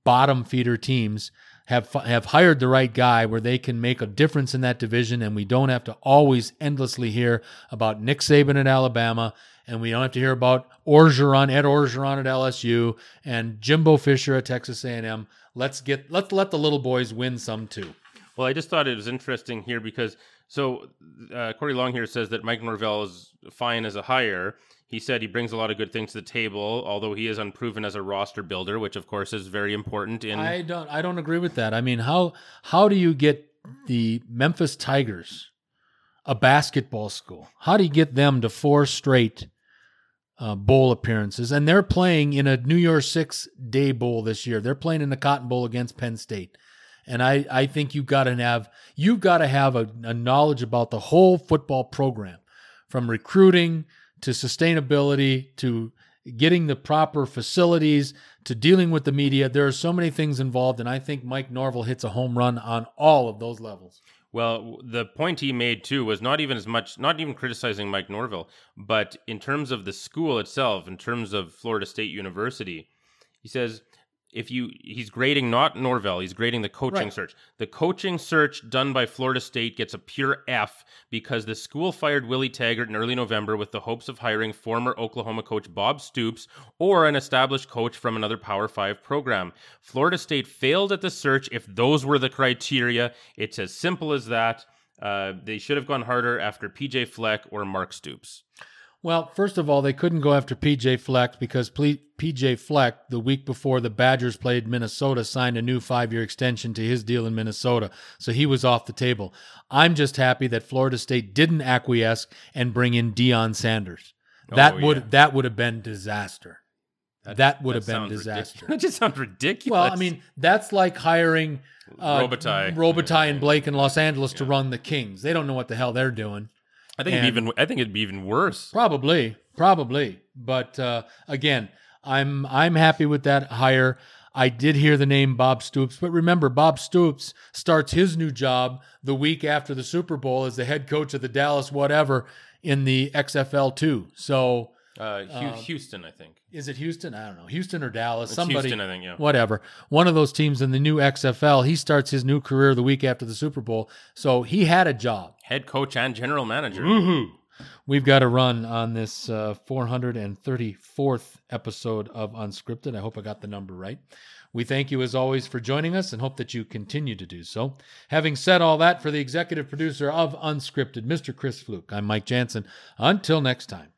bottom 0.03 0.43
feeder 0.43 0.77
teams 0.77 1.31
have 1.65 1.91
have 1.93 2.25
hired 2.25 2.59
the 2.59 2.67
right 2.67 2.93
guy 2.93 3.25
where 3.25 3.41
they 3.41 3.57
can 3.57 3.81
make 3.81 4.01
a 4.01 4.07
difference 4.07 4.55
in 4.55 4.61
that 4.61 4.79
division, 4.79 5.21
and 5.21 5.35
we 5.35 5.45
don't 5.45 5.69
have 5.69 5.83
to 5.83 5.93
always 6.01 6.53
endlessly 6.59 7.11
hear 7.11 7.41
about 7.71 8.01
Nick 8.01 8.19
Saban 8.19 8.59
at 8.59 8.67
Alabama, 8.67 9.33
and 9.67 9.81
we 9.81 9.91
don't 9.91 10.01
have 10.01 10.11
to 10.11 10.19
hear 10.19 10.31
about 10.31 10.67
Orgeron, 10.87 11.51
Ed 11.51 11.65
Orgeron 11.65 12.19
at 12.19 12.25
LSU, 12.25 12.95
and 13.23 13.59
Jimbo 13.61 13.97
Fisher 13.97 14.35
at 14.35 14.45
Texas 14.45 14.83
A&M. 14.85 15.27
Let's 15.53 15.81
get 15.81 16.11
let's 16.11 16.31
let 16.31 16.51
the 16.51 16.59
little 16.59 16.79
boys 16.79 17.13
win 17.13 17.37
some 17.37 17.67
too. 17.67 17.93
Well, 18.37 18.47
I 18.47 18.53
just 18.53 18.69
thought 18.69 18.87
it 18.87 18.97
was 18.97 19.07
interesting 19.07 19.63
here 19.63 19.79
because 19.79 20.17
so 20.47 20.89
uh, 21.33 21.53
Corey 21.59 21.73
Long 21.73 21.91
here 21.91 22.05
says 22.05 22.29
that 22.29 22.43
Mike 22.43 22.61
Norvell 22.61 23.03
is 23.03 23.31
fine 23.51 23.85
as 23.85 23.95
a 23.95 24.01
hire. 24.01 24.55
He 24.87 24.99
said 24.99 25.21
he 25.21 25.27
brings 25.27 25.51
a 25.51 25.57
lot 25.57 25.71
of 25.71 25.77
good 25.77 25.91
things 25.91 26.11
to 26.11 26.19
the 26.19 26.27
table, 26.27 26.83
although 26.85 27.13
he 27.13 27.27
is 27.27 27.39
unproven 27.39 27.83
as 27.83 27.95
a 27.95 28.01
roster 28.01 28.43
builder, 28.43 28.77
which 28.77 28.95
of 28.95 29.07
course 29.07 29.33
is 29.33 29.47
very 29.47 29.73
important. 29.73 30.23
In 30.23 30.39
I 30.39 30.61
don't 30.61 30.89
I 30.89 31.01
don't 31.01 31.17
agree 31.17 31.39
with 31.39 31.55
that. 31.55 31.73
I 31.73 31.81
mean, 31.81 31.99
how 31.99 32.33
how 32.63 32.87
do 32.87 32.95
you 32.95 33.13
get 33.13 33.49
the 33.87 34.21
Memphis 34.29 34.75
Tigers, 34.75 35.49
a 36.25 36.35
basketball 36.35 37.09
school, 37.09 37.49
how 37.59 37.77
do 37.77 37.83
you 37.83 37.89
get 37.89 38.13
them 38.15 38.41
to 38.41 38.49
four 38.49 38.85
straight 38.85 39.47
uh, 40.37 40.55
bowl 40.55 40.91
appearances? 40.91 41.51
And 41.51 41.67
they're 41.67 41.83
playing 41.83 42.33
in 42.33 42.45
a 42.45 42.57
New 42.57 42.75
Year's 42.75 43.09
Six 43.09 43.47
Day 43.69 43.91
Bowl 43.91 44.21
this 44.21 44.45
year. 44.45 44.61
They're 44.61 44.75
playing 44.75 45.01
in 45.01 45.09
the 45.09 45.17
Cotton 45.17 45.47
Bowl 45.47 45.65
against 45.65 45.97
Penn 45.97 46.15
State. 46.15 46.55
And 47.07 47.21
I, 47.21 47.45
I 47.51 47.65
think 47.67 47.93
you've 47.93 48.05
got 48.05 48.23
to 48.23 48.35
have 48.35 48.69
you've 48.95 49.19
got 49.19 49.39
to 49.39 49.47
have 49.47 49.75
a, 49.75 49.89
a 50.03 50.13
knowledge 50.13 50.63
about 50.63 50.91
the 50.91 50.99
whole 50.99 51.37
football 51.37 51.83
program, 51.83 52.39
from 52.89 53.09
recruiting 53.09 53.85
to 54.21 54.31
sustainability 54.31 55.55
to 55.57 55.91
getting 56.37 56.65
the 56.65 56.75
proper 56.75 57.25
facilities 57.25 58.13
to 58.43 58.55
dealing 58.55 58.89
with 58.89 59.03
the 59.03 59.11
media. 59.11 59.47
There 59.47 59.67
are 59.67 59.71
so 59.71 59.93
many 59.93 60.09
things 60.09 60.39
involved, 60.39 60.79
and 60.79 60.89
I 60.89 60.97
think 60.97 61.23
Mike 61.23 61.51
Norvell 61.51 61.83
hits 61.83 62.03
a 62.03 62.09
home 62.09 62.37
run 62.37 62.57
on 62.57 62.87
all 62.97 63.29
of 63.29 63.39
those 63.39 63.59
levels. 63.59 64.01
Well, 64.31 64.79
the 64.83 65.05
point 65.05 65.39
he 65.39 65.53
made 65.53 65.83
too 65.83 66.03
was 66.03 66.21
not 66.21 66.41
even 66.41 66.57
as 66.57 66.67
much, 66.67 66.99
not 66.99 67.19
even 67.19 67.35
criticizing 67.35 67.89
Mike 67.89 68.09
Norvell, 68.09 68.49
but 68.75 69.15
in 69.27 69.39
terms 69.39 69.71
of 69.71 69.85
the 69.85 69.93
school 69.93 70.39
itself, 70.39 70.87
in 70.87 70.97
terms 70.97 71.31
of 71.31 71.53
Florida 71.53 71.85
State 71.85 72.11
University, 72.11 72.89
he 73.41 73.47
says 73.47 73.81
if 74.35 74.51
you 74.51 74.69
he's 74.83 75.09
grading 75.09 75.49
not 75.49 75.75
Norvell, 75.79 76.19
he's 76.19 76.33
grading 76.33 76.61
the 76.61 76.69
coaching 76.69 77.05
Right. 77.05 77.13
search. 77.13 77.33
The 77.57 77.65
coaching 77.65 78.17
search 78.17 78.69
done 78.69 78.93
by 78.93 79.05
Florida 79.05 79.39
State 79.39 79.77
gets 79.77 79.93
a 79.93 79.97
pure 79.97 80.43
F 80.47 80.83
because 81.09 81.45
the 81.45 81.55
school 81.55 81.91
fired 81.91 82.27
Willie 82.27 82.49
Taggart 82.49 82.89
in 82.89 82.95
early 82.95 83.15
November 83.15 83.55
with 83.57 83.71
the 83.71 83.79
hopes 83.79 84.09
of 84.09 84.19
hiring 84.19 84.53
former 84.53 84.93
Oklahoma 84.97 85.41
coach 85.41 85.73
Bob 85.73 86.01
Stoops 86.01 86.47
or 86.77 87.07
an 87.07 87.15
established 87.15 87.69
coach 87.69 87.95
from 87.97 88.15
another 88.15 88.37
Power 88.37 88.67
5 88.67 89.01
program. 89.01 89.53
Florida 89.81 90.17
State 90.17 90.47
failed 90.47 90.91
at 90.91 91.01
the 91.01 91.09
search 91.09 91.49
if 91.51 91.65
those 91.65 92.05
were 92.05 92.19
the 92.19 92.29
criteria. 92.29 93.13
It's 93.37 93.57
as 93.57 93.73
simple 93.73 94.11
as 94.13 94.27
that. 94.27 94.65
Uh, 95.01 95.33
they 95.43 95.57
should 95.57 95.75
have 95.77 95.87
gone 95.87 96.03
harder 96.03 96.39
after 96.39 96.69
PJ 96.69 97.07
Fleck 97.07 97.41
or 97.51 97.65
Mark 97.65 97.91
Stoops. 97.93 98.43
Well, 99.05 99.27
first 99.35 99.59
of 99.59 99.69
all, 99.69 99.83
they 99.83 99.93
couldn't 99.93 100.21
go 100.21 100.33
after 100.33 100.55
PJ 100.55 100.99
Fleck 100.99 101.39
because 101.39 101.69
PJ 101.69 102.57
Fleck, 102.57 103.07
the 103.09 103.19
week 103.19 103.45
before 103.45 103.79
the 103.79 103.91
Badgers 103.91 104.35
played 104.35 104.67
Minnesota, 104.67 105.23
signed 105.23 105.57
a 105.57 105.61
new 105.61 105.79
five 105.79 106.11
year 106.11 106.23
extension 106.23 106.73
to 106.73 106.81
his 106.81 107.03
deal 107.03 107.27
in 107.27 107.35
Minnesota. 107.35 107.91
So 108.17 108.31
he 108.31 108.47
was 108.47 108.65
off 108.65 108.87
the 108.87 108.93
table. 108.93 109.31
I'm 109.69 109.93
just 109.93 110.17
happy 110.17 110.47
that 110.47 110.63
Florida 110.63 110.97
State 110.97 111.35
didn't 111.35 111.61
acquiesce 111.61 112.25
and 112.55 112.73
bring 112.73 112.95
in 112.95 113.13
Deion 113.13 113.53
Sanders. 113.53 114.15
That 114.49 114.73
Oh, 114.73 114.79
would 114.79 114.97
yeah. 114.97 115.03
that 115.11 115.33
would 115.35 115.45
have 115.45 115.55
been 115.55 115.81
disaster. 115.81 116.61
That, 117.25 117.61
would 117.61 117.75
have 117.75 117.85
been 117.85 118.09
disaster. 118.09 118.65
ridiculous. 118.65 118.69
That 118.69 118.79
just 118.79 118.97
sounds 118.97 119.19
ridiculous. 119.19 119.71
Well, 119.71 119.93
I 119.93 119.97
mean, 119.97 120.23
that's 120.35 120.73
like 120.73 120.97
hiring 120.97 121.59
uh, 121.99 122.21
Robitaille. 122.21 122.75
Robitaille 122.75 123.29
and 123.29 123.39
Blake 123.39 123.67
in 123.67 123.75
Los 123.75 123.97
Angeles 123.97 124.33
to 124.33 124.45
run 124.45 124.71
the 124.71 124.79
Kings. 124.79 125.21
They 125.21 125.31
don't 125.31 125.45
know 125.45 125.53
what 125.53 125.67
the 125.67 125.75
hell 125.75 125.93
they're 125.93 126.09
doing. 126.09 126.49
I 126.97 127.03
think 127.03 127.15
it'd 127.15 127.25
and- 127.25 127.35
be 127.35 127.41
even. 127.41 127.53
I 127.57 127.65
think 127.65 127.79
it'd 127.79 127.93
be 127.93 128.01
even 128.01 128.25
worse. 128.25 128.71
Probably, 128.71 129.35
probably. 129.57 130.19
But 130.35 130.77
uh, 130.79 131.03
again, 131.27 131.69
I'm 132.03 132.45
I'm 132.45 132.75
happy 132.75 133.05
with 133.05 133.23
that 133.23 133.51
hire. 133.51 133.97
I 134.37 134.49
did 134.49 134.75
hear 134.75 134.97
the 134.97 135.05
name 135.05 135.37
Bob 135.37 135.63
Stoops, 135.63 135.97
but 135.99 136.11
remember, 136.11 136.49
Bob 136.49 136.77
Stoops 136.77 137.33
starts 137.53 137.93
his 137.93 138.17
new 138.17 138.31
job 138.31 138.81
the 139.01 139.15
week 139.15 139.45
after 139.45 139.73
the 139.73 139.83
Super 139.83 140.17
Bowl 140.17 140.43
as 140.43 140.57
the 140.57 140.65
head 140.65 140.87
coach 140.89 141.13
of 141.13 141.21
the 141.21 141.29
Dallas 141.29 141.71
whatever 141.71 142.25
in 142.61 142.83
the 142.83 143.11
XFL 143.15 143.73
two. 143.75 144.07
So 144.13 144.71
Uh, 144.99 145.25
Hu- 145.25 145.61
Houston, 145.63 146.05
I 146.05 146.11
think. 146.11 146.41
is 146.51 146.67
it 146.67 146.77
Houston? 146.77 147.13
I 147.13 147.27
don't 147.27 147.37
know, 147.37 147.47
Houston 147.47 147.83
or 147.83 147.89
Dallas. 147.89 148.29
It's 148.29 148.35
Somebody, 148.35 148.69
Houston, 148.69 148.79
I 148.81 148.87
think. 148.87 149.03
Yeah. 149.03 149.15
whatever. 149.17 149.61
One 149.89 150.07
of 150.07 150.15
those 150.15 150.31
teams 150.31 150.61
in 150.61 150.71
the 150.71 150.79
new 150.79 150.97
XFL. 150.97 151.65
He 151.65 151.75
starts 151.75 152.11
his 152.11 152.23
new 152.23 152.39
career 152.39 152.73
the 152.75 152.83
week 152.83 153.03
after 153.03 153.25
the 153.25 153.35
Super 153.35 153.61
Bowl, 153.61 153.89
so 154.13 154.43
he 154.43 154.65
had 154.65 154.87
a 154.87 154.93
job. 154.93 155.35
Head 155.43 155.65
coach 155.65 155.97
and 155.97 156.15
general 156.15 156.45
manager. 156.45 156.81
Woohoo! 156.83 157.31
We've 157.87 158.03
got 158.03 158.19
to 158.19 158.27
run 158.27 158.65
on 158.65 158.93
this 158.93 159.29
uh, 159.29 159.55
434th 159.67 161.35
episode 161.49 162.09
of 162.09 162.33
Unscripted. 162.33 162.95
I 162.95 162.99
hope 162.99 163.17
I 163.17 163.21
got 163.21 163.41
the 163.41 163.47
number 163.47 163.73
right. 163.73 163.99
We 164.53 164.63
thank 164.63 164.89
you 164.91 165.01
as 165.01 165.13
always 165.15 165.47
for 165.47 165.59
joining 165.59 165.95
us 165.95 166.13
and 166.13 166.21
hope 166.21 166.37
that 166.37 166.53
you 166.53 166.63
continue 166.63 167.15
to 167.15 167.25
do 167.25 167.43
so. 167.43 167.75
Having 168.07 168.37
said 168.37 168.61
all 168.61 168.77
that, 168.77 169.01
for 169.01 169.11
the 169.11 169.19
executive 169.19 169.67
producer 169.67 170.09
of 170.09 170.33
Unscripted, 170.39 171.05
Mr. 171.05 171.35
Chris 171.35 171.61
Fluke, 171.61 171.91
I'm 171.91 172.05
Mike 172.05 172.25
Jansen. 172.25 172.65
Until 172.97 173.41
next 173.41 173.65
time. 173.67 173.89